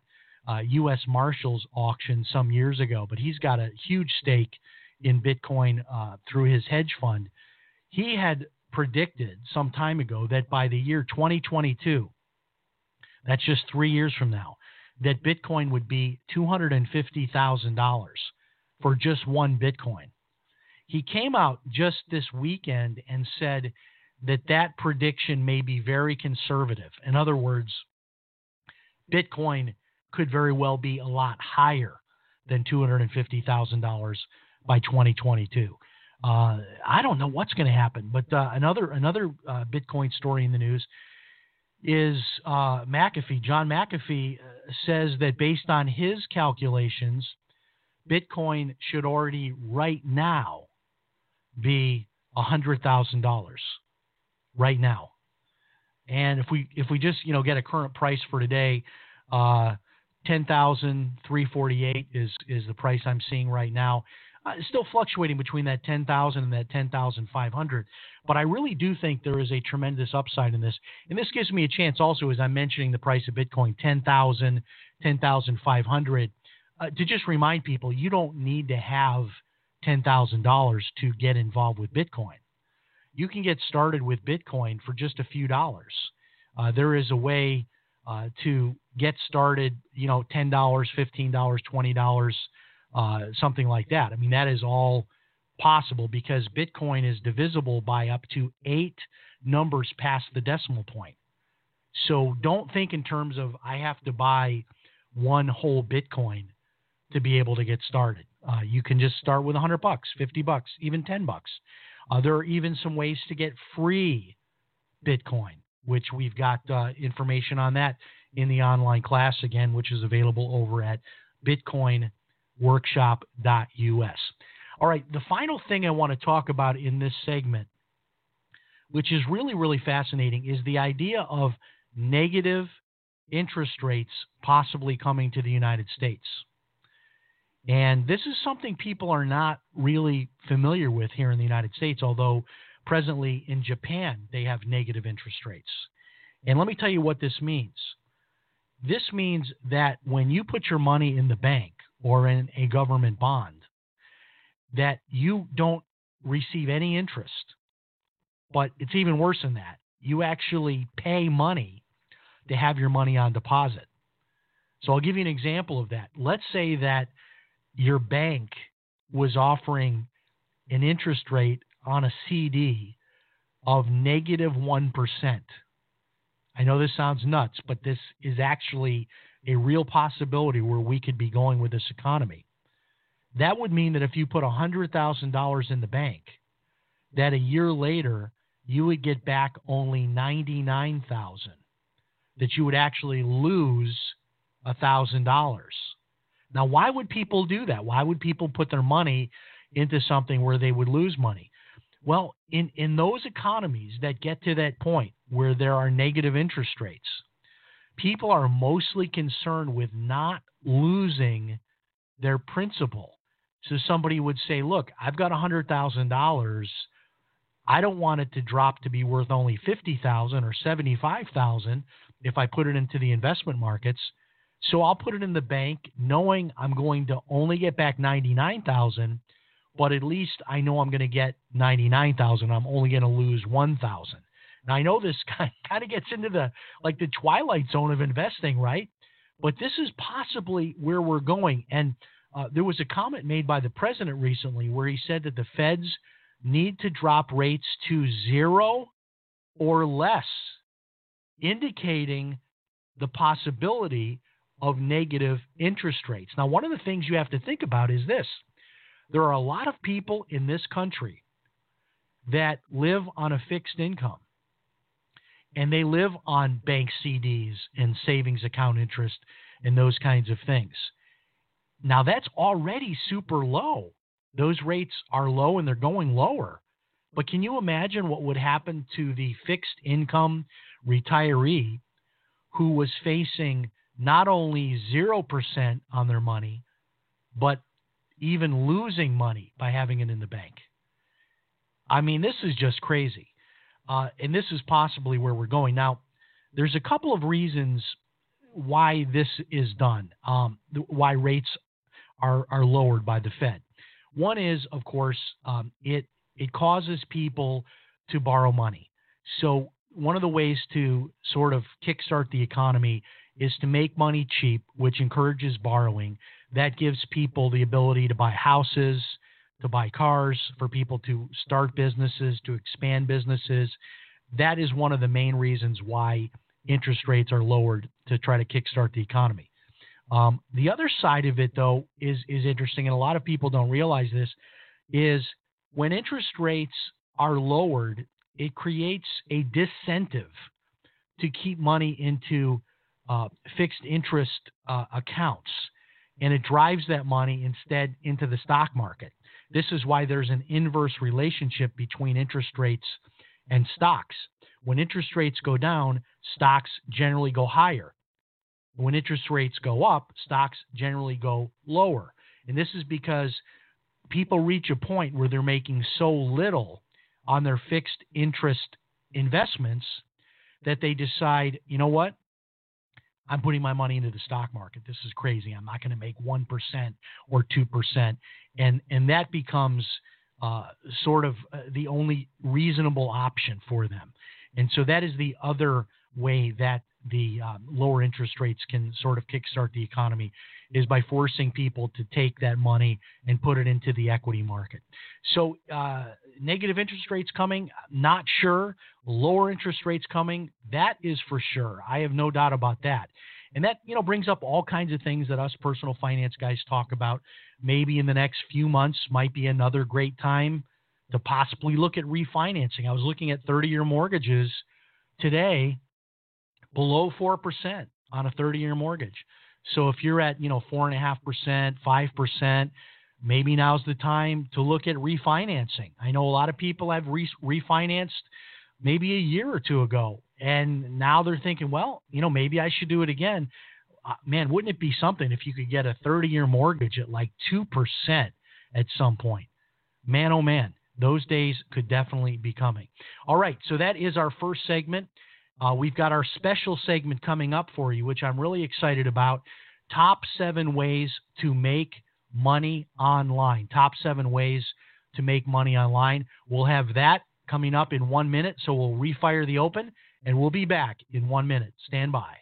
uh, 0.48 0.60
U.S. 0.64 1.00
Marshals 1.06 1.66
auction 1.74 2.24
some 2.32 2.50
years 2.50 2.80
ago, 2.80 3.06
but 3.08 3.18
he's 3.18 3.38
got 3.38 3.60
a 3.60 3.70
huge 3.86 4.10
stake 4.20 4.52
in 5.02 5.20
Bitcoin 5.20 5.82
uh, 5.92 6.16
through 6.30 6.52
his 6.52 6.64
hedge 6.68 6.94
fund. 7.00 7.28
He 7.90 8.16
had 8.16 8.46
predicted 8.72 9.38
some 9.52 9.70
time 9.70 10.00
ago 10.00 10.26
that 10.30 10.48
by 10.48 10.68
the 10.68 10.78
year 10.78 11.04
2022, 11.08 12.08
that's 13.26 13.44
just 13.44 13.62
three 13.70 13.90
years 13.90 14.14
from 14.18 14.30
now, 14.30 14.56
that 15.00 15.22
Bitcoin 15.22 15.70
would 15.70 15.88
be 15.88 16.20
$250,000 16.36 18.06
for 18.80 18.94
just 18.94 19.26
one 19.26 19.58
Bitcoin. 19.58 20.10
He 20.86 21.02
came 21.02 21.34
out 21.34 21.60
just 21.70 21.98
this 22.10 22.24
weekend 22.34 23.00
and 23.08 23.26
said 23.38 23.72
that 24.26 24.40
that 24.48 24.76
prediction 24.76 25.44
may 25.44 25.62
be 25.62 25.80
very 25.80 26.16
conservative. 26.16 26.90
In 27.06 27.16
other 27.16 27.36
words, 27.36 27.72
Bitcoin 29.12 29.74
could 30.12 30.30
very 30.30 30.52
well 30.52 30.76
be 30.76 30.98
a 30.98 31.06
lot 31.06 31.36
higher 31.40 31.94
than 32.48 32.64
$250,000 32.64 34.16
by 34.66 34.78
2022. 34.80 35.76
Uh, 36.24 36.58
I 36.86 37.02
don't 37.02 37.18
know 37.18 37.26
what's 37.26 37.52
going 37.54 37.66
to 37.66 37.72
happen, 37.72 38.10
but 38.12 38.32
uh, 38.32 38.50
another 38.52 38.92
another 38.92 39.30
uh, 39.48 39.64
Bitcoin 39.64 40.12
story 40.12 40.44
in 40.44 40.52
the 40.52 40.58
news 40.58 40.86
is 41.82 42.16
uh, 42.46 42.84
McAfee. 42.84 43.42
John 43.42 43.68
McAfee 43.68 44.38
uh, 44.38 44.72
says 44.86 45.10
that 45.18 45.36
based 45.36 45.68
on 45.68 45.88
his 45.88 46.24
calculations, 46.32 47.26
Bitcoin 48.08 48.76
should 48.78 49.04
already 49.04 49.52
right 49.60 50.00
now 50.04 50.66
be 51.60 52.06
hundred 52.36 52.82
thousand 52.82 53.20
dollars 53.20 53.60
right 54.56 54.78
now. 54.78 55.11
And 56.08 56.40
if 56.40 56.46
we 56.50 56.68
if 56.76 56.88
we 56.90 56.98
just 56.98 57.24
you 57.24 57.32
know 57.32 57.42
get 57.42 57.56
a 57.56 57.62
current 57.62 57.94
price 57.94 58.20
for 58.30 58.40
today, 58.40 58.82
uh, 59.30 59.76
ten 60.26 60.44
thousand 60.44 61.12
three 61.26 61.46
forty 61.52 61.84
eight 61.84 62.06
is 62.12 62.30
is 62.48 62.64
the 62.66 62.74
price 62.74 63.00
I'm 63.04 63.20
seeing 63.30 63.48
right 63.48 63.72
now. 63.72 64.04
Uh, 64.44 64.54
it's 64.58 64.66
still 64.68 64.86
fluctuating 64.90 65.36
between 65.36 65.64
that 65.66 65.84
ten 65.84 66.04
thousand 66.04 66.44
and 66.44 66.52
that 66.52 66.68
ten 66.70 66.88
thousand 66.88 67.28
five 67.32 67.52
hundred, 67.52 67.86
but 68.26 68.36
I 68.36 68.42
really 68.42 68.74
do 68.74 68.96
think 69.00 69.22
there 69.22 69.38
is 69.38 69.52
a 69.52 69.60
tremendous 69.60 70.10
upside 70.12 70.54
in 70.54 70.60
this. 70.60 70.74
And 71.08 71.18
this 71.18 71.30
gives 71.32 71.52
me 71.52 71.64
a 71.64 71.68
chance 71.68 72.00
also, 72.00 72.30
as 72.30 72.40
I'm 72.40 72.52
mentioning 72.52 72.90
the 72.90 72.98
price 72.98 73.26
of 73.28 73.34
Bitcoin, 73.34 73.76
ten 73.78 74.02
thousand, 74.02 74.62
ten 75.02 75.18
thousand 75.18 75.60
five 75.64 75.86
hundred, 75.86 76.32
uh, 76.80 76.90
to 76.90 77.04
just 77.04 77.28
remind 77.28 77.62
people 77.62 77.92
you 77.92 78.10
don't 78.10 78.36
need 78.36 78.66
to 78.68 78.76
have 78.76 79.26
ten 79.84 80.02
thousand 80.02 80.42
dollars 80.42 80.84
to 81.00 81.12
get 81.12 81.36
involved 81.36 81.78
with 81.78 81.94
Bitcoin 81.94 82.41
you 83.14 83.28
can 83.28 83.42
get 83.42 83.58
started 83.68 84.02
with 84.02 84.24
Bitcoin 84.24 84.80
for 84.84 84.92
just 84.92 85.18
a 85.18 85.24
few 85.24 85.46
dollars. 85.46 85.92
Uh, 86.56 86.72
there 86.72 86.94
is 86.94 87.10
a 87.10 87.16
way 87.16 87.66
uh, 88.06 88.28
to 88.44 88.74
get 88.98 89.14
started, 89.28 89.76
you 89.94 90.06
know, 90.06 90.24
$10, 90.34 90.50
$15, 90.50 91.58
$20, 91.72 92.32
uh, 92.94 93.20
something 93.38 93.68
like 93.68 93.88
that. 93.90 94.12
I 94.12 94.16
mean, 94.16 94.30
that 94.30 94.48
is 94.48 94.62
all 94.62 95.06
possible 95.58 96.08
because 96.08 96.46
Bitcoin 96.56 97.08
is 97.08 97.20
divisible 97.20 97.80
by 97.80 98.08
up 98.08 98.22
to 98.34 98.52
eight 98.64 98.96
numbers 99.44 99.92
past 99.98 100.24
the 100.34 100.40
decimal 100.40 100.84
point. 100.84 101.14
So 102.08 102.36
don't 102.42 102.72
think 102.72 102.92
in 102.92 103.04
terms 103.04 103.38
of 103.38 103.54
I 103.64 103.76
have 103.76 104.00
to 104.04 104.12
buy 104.12 104.64
one 105.14 105.48
whole 105.48 105.82
Bitcoin 105.82 106.46
to 107.12 107.20
be 107.20 107.38
able 107.38 107.54
to 107.56 107.64
get 107.64 107.80
started. 107.86 108.24
Uh, 108.48 108.60
you 108.66 108.82
can 108.82 108.98
just 108.98 109.16
start 109.18 109.44
with 109.44 109.54
100 109.54 109.78
bucks, 109.78 110.08
50 110.18 110.42
bucks, 110.42 110.70
even 110.80 111.04
10 111.04 111.26
bucks. 111.26 111.50
Uh, 112.10 112.20
there 112.20 112.34
are 112.34 112.44
even 112.44 112.76
some 112.82 112.96
ways 112.96 113.18
to 113.28 113.34
get 113.34 113.52
free 113.74 114.36
Bitcoin, 115.06 115.56
which 115.84 116.06
we've 116.14 116.34
got 116.36 116.60
uh, 116.70 116.88
information 116.98 117.58
on 117.58 117.74
that 117.74 117.96
in 118.34 118.48
the 118.48 118.62
online 118.62 119.02
class 119.02 119.36
again, 119.42 119.72
which 119.74 119.92
is 119.92 120.02
available 120.02 120.54
over 120.54 120.82
at 120.82 121.00
bitcoinworkshop.us. 121.46 122.10
All 124.80 124.88
right, 124.88 125.12
the 125.12 125.20
final 125.28 125.60
thing 125.68 125.86
I 125.86 125.90
want 125.90 126.18
to 126.18 126.24
talk 126.24 126.48
about 126.48 126.76
in 126.76 126.98
this 126.98 127.12
segment, 127.24 127.68
which 128.90 129.12
is 129.12 129.20
really, 129.30 129.54
really 129.54 129.80
fascinating, 129.84 130.46
is 130.46 130.58
the 130.64 130.78
idea 130.78 131.26
of 131.28 131.52
negative 131.94 132.66
interest 133.30 133.82
rates 133.82 134.10
possibly 134.42 134.96
coming 134.96 135.30
to 135.32 135.42
the 135.42 135.50
United 135.50 135.86
States. 135.96 136.24
And 137.68 138.06
this 138.06 138.20
is 138.26 138.34
something 138.42 138.74
people 138.76 139.10
are 139.10 139.24
not 139.24 139.60
really 139.76 140.28
familiar 140.48 140.90
with 140.90 141.10
here 141.12 141.30
in 141.30 141.38
the 141.38 141.44
United 141.44 141.72
States, 141.74 142.02
although 142.02 142.44
presently 142.86 143.44
in 143.46 143.62
Japan 143.62 144.28
they 144.32 144.44
have 144.44 144.66
negative 144.66 145.06
interest 145.06 145.46
rates. 145.46 145.70
And 146.46 146.58
let 146.58 146.66
me 146.66 146.74
tell 146.74 146.88
you 146.88 147.00
what 147.00 147.20
this 147.20 147.40
means. 147.40 147.76
This 148.86 149.02
means 149.12 149.52
that 149.70 149.98
when 150.04 150.28
you 150.28 150.42
put 150.42 150.66
your 150.68 150.80
money 150.80 151.16
in 151.16 151.28
the 151.28 151.36
bank 151.36 151.72
or 152.02 152.26
in 152.26 152.48
a 152.56 152.66
government 152.66 153.20
bond, 153.20 153.54
that 154.74 154.98
you 155.08 155.46
don't 155.54 155.84
receive 156.24 156.68
any 156.68 156.96
interest. 156.96 157.54
But 158.52 158.70
it's 158.80 158.94
even 158.94 159.18
worse 159.18 159.38
than 159.42 159.54
that. 159.54 159.78
You 160.00 160.24
actually 160.24 160.88
pay 160.96 161.28
money 161.28 161.84
to 162.48 162.56
have 162.56 162.76
your 162.76 162.88
money 162.88 163.16
on 163.16 163.32
deposit. 163.32 163.86
So 164.82 164.92
I'll 164.92 165.00
give 165.00 165.14
you 165.16 165.22
an 165.22 165.28
example 165.28 165.80
of 165.80 165.90
that. 165.90 166.08
Let's 166.16 166.42
say 166.52 166.74
that 166.76 167.06
your 167.74 167.98
bank 167.98 168.50
was 169.12 169.36
offering 169.36 170.06
an 170.70 170.82
interest 170.82 171.30
rate 171.30 171.62
on 171.84 172.04
a 172.04 172.12
CD 172.28 172.96
of 173.66 173.86
negative 173.88 174.56
1. 174.56 174.92
I 176.56 176.62
know 176.64 176.78
this 176.78 176.96
sounds 176.96 177.24
nuts, 177.24 177.58
but 177.66 177.78
this 177.84 177.98
is 178.22 178.38
actually 178.40 179.08
a 179.46 179.54
real 179.54 179.84
possibility 179.84 180.60
where 180.60 180.80
we 180.80 181.00
could 181.00 181.18
be 181.18 181.30
going 181.30 181.58
with 181.58 181.72
this 181.72 181.90
economy. 181.90 182.44
That 183.38 183.58
would 183.58 183.72
mean 183.72 183.94
that 183.94 184.02
if 184.02 184.14
you 184.14 184.26
put 184.26 184.44
$100,000 184.44 185.70
in 185.70 185.80
the 185.80 185.86
bank, 185.86 186.22
that 187.16 187.32
a 187.32 187.38
year 187.38 187.72
later 187.72 188.32
you 188.66 188.86
would 188.86 189.02
get 189.02 189.24
back 189.24 189.52
only 189.66 190.06
99,000 190.06 191.52
that 192.38 192.54
you 192.56 192.64
would 192.64 192.74
actually 192.74 193.22
lose 193.22 193.98
$1,000. 194.66 195.58
Now, 196.54 196.64
why 196.64 196.90
would 196.90 197.08
people 197.08 197.46
do 197.46 197.66
that? 197.66 197.84
Why 197.84 198.02
would 198.02 198.20
people 198.20 198.48
put 198.48 198.70
their 198.70 198.82
money 198.82 199.30
into 199.74 200.00
something 200.00 200.42
where 200.42 200.58
they 200.58 200.72
would 200.72 200.88
lose 200.88 201.16
money? 201.18 201.50
Well, 202.04 202.34
in, 202.50 202.70
in 202.76 202.96
those 202.96 203.24
economies 203.24 203.92
that 204.02 204.20
get 204.20 204.42
to 204.42 204.54
that 204.56 204.80
point 204.80 205.12
where 205.28 205.54
there 205.54 205.74
are 205.74 205.90
negative 205.90 206.36
interest 206.36 206.80
rates, 206.80 207.08
people 207.96 208.30
are 208.30 208.48
mostly 208.48 209.08
concerned 209.08 209.74
with 209.74 209.90
not 209.94 210.42
losing 210.64 211.58
their 212.20 212.38
principal. 212.38 213.18
So 213.64 213.76
somebody 213.86 214.20
would 214.20 214.38
say, 214.48 214.62
Look, 214.62 214.90
I've 215.00 215.16
got 215.16 215.30
$100,000. 215.30 216.66
I 217.68 217.80
don't 217.80 217.98
want 217.98 218.20
it 218.20 218.32
to 218.32 218.42
drop 218.42 218.82
to 218.82 218.90
be 218.90 219.04
worth 219.04 219.30
only 219.30 219.58
50,000 219.64 220.44
or 220.44 220.52
75,000 220.52 221.84
if 222.22 222.36
I 222.36 222.46
put 222.46 222.66
it 222.66 222.74
into 222.74 222.98
the 222.98 223.12
investment 223.12 223.58
markets. 223.58 224.00
So 224.70 224.82
I'll 224.82 224.94
put 224.94 225.14
it 225.14 225.22
in 225.22 225.32
the 225.32 225.40
bank 225.40 225.78
knowing 225.98 226.52
I'm 226.56 226.74
going 226.74 227.06
to 227.08 227.18
only 227.28 227.58
get 227.58 227.76
back 227.76 227.98
99,000, 227.98 229.18
but 229.76 229.92
at 229.92 230.02
least 230.02 230.40
I 230.46 230.60
know 230.60 230.80
I'm 230.80 230.90
going 230.90 231.00
to 231.00 231.08
get 231.08 231.34
99,000. 231.52 232.50
I'm 232.50 232.66
only 232.66 232.90
going 232.90 233.02
to 233.02 233.08
lose 233.08 233.44
1,000. 233.46 234.18
Now 234.66 234.74
I 234.74 234.82
know 234.82 235.00
this 235.00 235.16
kind 235.38 235.82
of 235.82 235.90
gets 235.90 236.06
into 236.12 236.28
the 236.28 236.52
like 236.84 236.98
the 236.98 237.08
twilight 237.20 237.66
zone 237.72 237.90
of 237.90 238.00
investing, 238.00 238.58
right? 238.58 238.88
But 239.40 239.54
this 239.58 239.72
is 239.78 239.90
possibly 239.98 240.76
where 240.78 241.02
we're 241.02 241.20
going. 241.20 241.64
And 241.70 241.94
uh, 242.34 242.44
there 242.52 242.64
was 242.64 242.78
a 242.80 242.84
comment 242.84 243.24
made 243.24 243.46
by 243.46 243.60
the 243.60 243.70
president 243.70 244.20
recently 244.20 244.68
where 244.68 244.86
he 244.86 244.98
said 245.06 245.24
that 245.24 245.36
the 245.36 245.46
feds 245.56 245.86
need 246.44 246.78
to 246.80 246.90
drop 246.90 247.32
rates 247.32 247.66
to 247.88 248.06
zero 248.30 248.90
or 249.58 249.84
less, 249.84 250.24
indicating 251.40 252.38
the 253.00 253.08
possibility 253.08 254.20
of 254.62 254.78
negative 254.78 255.38
interest 255.58 256.08
rates. 256.08 256.30
Now, 256.38 256.46
one 256.46 256.64
of 256.64 256.70
the 256.70 256.82
things 256.84 257.06
you 257.08 257.16
have 257.16 257.30
to 257.30 257.40
think 257.40 257.62
about 257.62 257.90
is 257.90 258.06
this 258.06 258.26
there 259.10 259.24
are 259.24 259.32
a 259.32 259.40
lot 259.40 259.68
of 259.68 259.74
people 259.82 260.24
in 260.30 260.46
this 260.46 260.62
country 260.72 261.22
that 262.30 262.60
live 262.70 263.02
on 263.16 263.32
a 263.32 263.42
fixed 263.48 263.78
income 263.78 264.20
and 265.56 265.70
they 265.70 265.84
live 265.84 266.12
on 266.26 266.62
bank 266.64 266.88
CDs 267.04 267.54
and 267.76 267.96
savings 268.06 268.44
account 268.44 268.78
interest 268.78 269.18
and 269.64 269.76
those 269.76 269.98
kinds 269.98 270.30
of 270.30 270.38
things. 270.46 270.72
Now, 271.82 272.02
that's 272.02 272.28
already 272.38 272.96
super 273.10 273.44
low. 273.44 273.90
Those 274.36 274.62
rates 274.64 274.94
are 275.10 275.28
low 275.28 275.58
and 275.58 275.66
they're 275.66 275.74
going 275.74 276.14
lower. 276.14 276.60
But 277.14 277.26
can 277.26 277.42
you 277.42 277.58
imagine 277.58 278.08
what 278.08 278.22
would 278.22 278.36
happen 278.36 278.86
to 278.96 279.14
the 279.14 279.34
fixed 279.46 279.76
income 279.84 280.46
retiree 280.86 281.80
who 282.54 282.72
was 282.72 282.90
facing 283.04 283.70
not 283.98 284.28
only 284.28 284.80
0% 284.92 285.80
on 285.92 286.08
their 286.08 286.20
money, 286.20 286.64
but 287.36 287.60
even 288.20 288.66
losing 288.66 289.12
money 289.12 289.52
by 289.58 289.70
having 289.70 290.00
it 290.00 290.10
in 290.10 290.20
the 290.20 290.26
bank. 290.26 290.54
I 291.90 292.00
mean, 292.00 292.22
this 292.22 292.34
is 292.42 292.54
just 292.56 292.80
crazy. 292.80 293.28
Uh, 293.88 294.08
and 294.20 294.34
this 294.34 294.44
is 294.52 294.60
possibly 294.66 295.18
where 295.18 295.34
we're 295.34 295.46
going. 295.46 295.74
Now, 295.74 296.00
there's 296.54 296.74
a 296.74 296.80
couple 296.80 297.12
of 297.12 297.24
reasons 297.24 297.82
why 298.52 299.06
this 299.12 299.26
is 299.50 299.68
done, 299.78 300.12
um, 300.26 300.58
why 300.86 301.12
rates 301.12 301.48
are, 302.20 302.46
are 302.50 302.64
lowered 302.64 303.04
by 303.04 303.18
the 303.18 303.32
Fed. 303.40 303.60
One 304.14 304.38
is, 304.38 304.60
of 304.72 304.84
course, 304.84 305.18
um, 305.44 305.72
it, 305.82 306.06
it 306.36 306.52
causes 306.52 307.00
people 307.08 307.64
to 308.10 308.20
borrow 308.20 308.52
money. 308.52 308.90
So, 309.40 309.70
one 309.94 310.16
of 310.16 310.22
the 310.22 310.28
ways 310.28 310.56
to 310.72 311.10
sort 311.32 311.52
of 311.52 311.64
kickstart 311.86 312.30
the 312.30 312.42
economy 312.42 313.02
is 313.38 313.52
to 313.60 313.66
make 313.66 313.96
money 313.96 314.26
cheap, 314.40 314.62
which 314.76 315.00
encourages 315.00 315.56
borrowing. 315.58 316.18
That 316.54 316.76
gives 316.76 316.98
people 317.10 317.50
the 317.50 317.62
ability 317.62 318.08
to 318.08 318.14
buy 318.14 318.30
houses, 318.30 319.02
to 319.62 319.68
buy 319.68 319.90
cars, 319.90 320.38
for 320.58 320.68
people 320.68 320.98
to 321.00 321.28
start 321.44 321.74
businesses, 321.74 322.40
to 322.44 322.54
expand 322.54 323.06
businesses. 323.06 323.70
That 324.36 324.58
is 324.58 324.72
one 324.74 324.92
of 324.92 325.00
the 325.00 325.08
main 325.08 325.34
reasons 325.34 325.80
why 325.82 326.30
interest 326.66 327.08
rates 327.08 327.32
are 327.32 327.42
lowered 327.42 327.88
to 328.08 328.18
try 328.18 328.36
to 328.36 328.44
kickstart 328.44 328.92
the 328.92 329.02
economy. 329.02 329.50
Um, 330.10 330.40
the 330.52 330.70
other 330.70 330.90
side 331.00 331.24
of 331.24 331.38
it, 331.38 331.52
though, 331.56 331.84
is 332.00 332.18
is 332.28 332.44
interesting, 332.44 332.86
and 332.86 332.94
a 332.94 332.98
lot 332.98 333.16
of 333.16 333.24
people 333.24 333.48
don't 333.48 333.70
realize 333.70 334.08
this. 334.12 334.28
Is 334.92 335.22
when 335.72 335.90
interest 335.90 336.38
rates 336.38 336.74
are 337.18 337.36
lowered, 337.36 338.06
it 338.36 338.54
creates 338.54 339.06
a 339.30 339.44
disincentive 339.44 340.26
to 341.20 341.30
keep 341.30 341.58
money 341.58 341.96
into 341.98 342.60
uh, 343.12 343.28
fixed 343.58 343.84
interest 343.84 344.30
uh, 344.68 344.86
accounts, 344.94 345.50
and 346.22 346.32
it 346.32 346.42
drives 346.42 346.84
that 346.88 347.04
money 347.04 347.44
instead 347.44 347.94
into 348.04 348.26
the 348.26 348.38
stock 348.38 348.70
market. 348.74 349.12
This 349.50 349.66
is 349.70 349.84
why 349.84 350.06
there's 350.06 350.30
an 350.30 350.42
inverse 350.48 350.94
relationship 351.02 351.76
between 351.76 352.16
interest 352.16 352.56
rates 352.56 352.86
and 353.50 353.66
stocks. 353.76 354.16
When 354.64 354.78
interest 354.78 355.14
rates 355.14 355.38
go 355.44 355.58
down, 355.58 356.00
stocks 356.36 356.70
generally 356.88 357.32
go 357.32 357.44
higher. 357.44 357.92
When 358.76 358.94
interest 358.94 359.24
rates 359.28 359.58
go 359.58 359.84
up, 359.84 360.06
stocks 360.24 360.56
generally 360.74 361.16
go 361.16 361.50
lower. 361.66 362.14
And 362.48 362.56
this 362.56 362.68
is 362.74 362.84
because 362.84 363.34
people 364.08 364.40
reach 364.40 364.70
a 364.70 364.86
point 364.86 365.14
where 365.14 365.28
they're 365.28 365.42
making 365.42 365.84
so 365.98 366.10
little 366.10 366.82
on 367.28 367.44
their 367.44 367.60
fixed 367.68 368.04
interest 368.14 368.76
investments 369.12 369.84
that 370.64 370.78
they 370.80 370.94
decide, 370.94 371.60
you 371.66 371.76
know 371.76 371.88
what? 371.88 372.14
I'm 373.32 373.40
putting 373.40 373.62
my 373.62 373.72
money 373.72 373.96
into 373.96 374.10
the 374.10 374.18
stock 374.18 374.52
market. 374.52 374.82
This 374.86 374.98
is 375.06 375.12
crazy. 375.14 375.54
I'm 375.54 375.64
not 375.64 375.80
going 375.80 375.90
to 375.90 375.96
make 375.96 376.16
1% 376.22 376.46
or 377.30 377.46
2%. 377.56 378.16
And, 378.58 378.80
and 378.90 379.08
that 379.08 379.32
becomes 379.32 379.86
uh, 380.42 380.66
sort 381.02 381.24
of 381.24 381.34
uh, 381.50 381.60
the 381.72 381.88
only 381.88 382.28
reasonable 382.44 383.08
option 383.08 383.58
for 383.66 383.88
them. 383.88 384.12
And 384.58 384.68
so 384.74 384.84
that 384.84 385.02
is 385.02 385.12
the 385.16 385.34
other 385.42 385.86
way 386.14 386.52
that 386.58 386.82
the 387.10 387.40
uh, 387.42 387.56
lower 387.70 388.02
interest 388.02 388.38
rates 388.38 388.60
can 388.68 388.92
sort 389.00 389.16
of 389.16 389.24
kickstart 389.28 389.72
the 389.72 389.82
economy 389.82 390.30
is 390.72 390.86
by 390.86 391.02
forcing 391.02 391.50
people 391.50 391.90
to 391.96 392.04
take 392.14 392.38
that 392.40 392.58
money 392.58 392.98
and 393.26 393.40
put 393.42 393.58
it 393.58 393.66
into 393.66 393.92
the 393.94 394.08
equity 394.10 394.42
market. 394.42 394.80
So, 395.34 395.56
uh, 395.72 396.06
negative 396.40 396.78
interest 396.78 397.10
rates 397.10 397.30
coming, 397.36 397.70
not 397.90 398.24
sure. 398.40 398.76
Lower 399.06 399.50
interest 399.50 399.84
rates 399.84 400.04
coming, 400.10 400.50
that 400.70 400.96
is 401.02 401.18
for 401.28 401.42
sure. 401.52 401.80
I 401.88 401.98
have 402.00 402.12
no 402.12 402.30
doubt 402.30 402.52
about 402.52 402.78
that. 402.82 403.10
And 403.54 403.64
that, 403.64 403.80
you 403.84 403.94
know, 403.94 404.02
brings 404.02 404.28
up 404.28 404.42
all 404.42 404.62
kinds 404.62 404.92
of 404.92 405.02
things 405.02 405.28
that 405.28 405.38
us 405.38 405.54
personal 405.60 405.96
finance 406.00 406.34
guys 406.40 406.58
talk 406.68 406.92
about. 406.92 407.20
Maybe 407.62 407.98
in 407.98 408.06
the 408.06 408.14
next 408.14 408.38
few 408.50 408.68
months 408.68 408.98
might 409.10 409.34
be 409.34 409.46
another 409.46 409.84
great 409.84 410.16
time 410.18 410.64
to 411.10 411.18
possibly 411.18 411.76
look 411.76 411.98
at 411.98 412.04
refinancing. 412.04 412.88
I 412.88 412.92
was 412.92 413.02
looking 413.02 413.30
at 413.30 413.44
30 413.44 413.68
year 413.68 413.84
mortgages 413.84 414.50
today 415.20 415.76
below 416.74 417.12
4% 417.18 417.86
on 418.12 418.26
a 418.26 418.30
30 418.30 418.58
year 418.58 418.74
mortgage. 418.74 419.24
So 419.74 419.88
if 419.88 419.96
you're 420.02 420.20
at, 420.20 420.40
you 420.40 420.48
know, 420.48 420.62
4.5%, 420.72 421.76
5%, 421.86 422.70
maybe 423.22 423.56
now's 423.56 423.82
the 423.86 423.94
time 423.94 424.48
to 424.54 424.62
look 424.62 424.86
at 424.86 424.96
refinancing. 424.96 425.92
I 426.00 426.10
know 426.10 426.24
a 426.24 426.30
lot 426.30 426.48
of 426.48 426.56
people 426.56 426.90
have 426.90 427.06
re- 427.06 427.28
refinanced 427.42 428.10
maybe 428.82 429.14
a 429.14 429.20
year 429.20 429.52
or 429.52 429.60
two 429.60 429.82
ago, 429.82 430.22
and 430.40 430.98
now 430.98 431.22
they're 431.22 431.40
thinking, 431.42 431.70
well, 431.70 432.02
you 432.10 432.20
know, 432.20 432.30
maybe 432.30 432.60
I 432.60 432.70
should 432.76 432.88
do 432.88 433.02
it 433.02 433.08
again. 433.08 433.48
Uh, 434.04 434.14
man, 434.26 434.48
wouldn't 434.48 434.74
it 434.74 434.80
be 434.80 434.92
something 435.00 435.30
if 435.30 435.46
you 435.46 435.54
could 435.54 435.70
get 435.70 435.86
a 435.86 435.96
30 436.02 436.26
year 436.26 436.46
mortgage 436.46 436.98
at 436.98 437.08
like 437.08 437.30
2% 437.52 437.66
at 438.74 438.86
some 438.98 439.16
point? 439.16 439.46
Man, 440.04 440.32
oh 440.32 440.42
man, 440.42 440.74
those 440.98 441.24
days 441.26 441.54
could 441.70 441.88
definitely 441.88 442.36
be 442.36 442.52
coming. 442.52 442.88
All 443.28 443.36
right, 443.36 443.58
so 443.68 443.76
that 443.76 443.96
is 443.96 444.16
our 444.16 444.32
first 444.40 444.62
segment. 444.66 445.06
Uh, 445.60 445.74
we've 445.74 445.94
got 445.94 446.12
our 446.12 446.24
special 446.24 446.78
segment 446.84 447.22
coming 447.22 447.54
up 447.54 447.68
for 447.76 447.92
you, 447.92 448.04
which 448.04 448.22
I'm 448.22 448.38
really 448.38 448.62
excited 448.62 449.06
about. 449.06 449.42
Top 449.92 450.20
seven 450.38 450.74
ways 450.74 451.10
to 451.40 451.54
make 451.54 451.92
money 452.34 452.88
online. 452.98 453.68
Top 453.68 453.92
seven 454.02 454.30
ways 454.30 454.64
to 455.14 455.22
make 455.22 455.46
money 455.46 455.76
online. 455.76 456.26
We'll 456.48 456.64
have 456.64 456.94
that 456.94 457.22
coming 457.48 457.74
up 457.74 457.92
in 457.92 458.08
one 458.08 458.30
minute, 458.30 458.56
so 458.64 458.74
we'll 458.74 458.98
refire 458.98 459.46
the 459.46 459.58
open 459.58 459.92
and 460.24 460.38
we'll 460.38 460.50
be 460.50 460.64
back 460.64 460.98
in 461.12 461.28
one 461.28 461.46
minute. 461.46 461.74
Stand 461.86 462.12
by. 462.12 462.41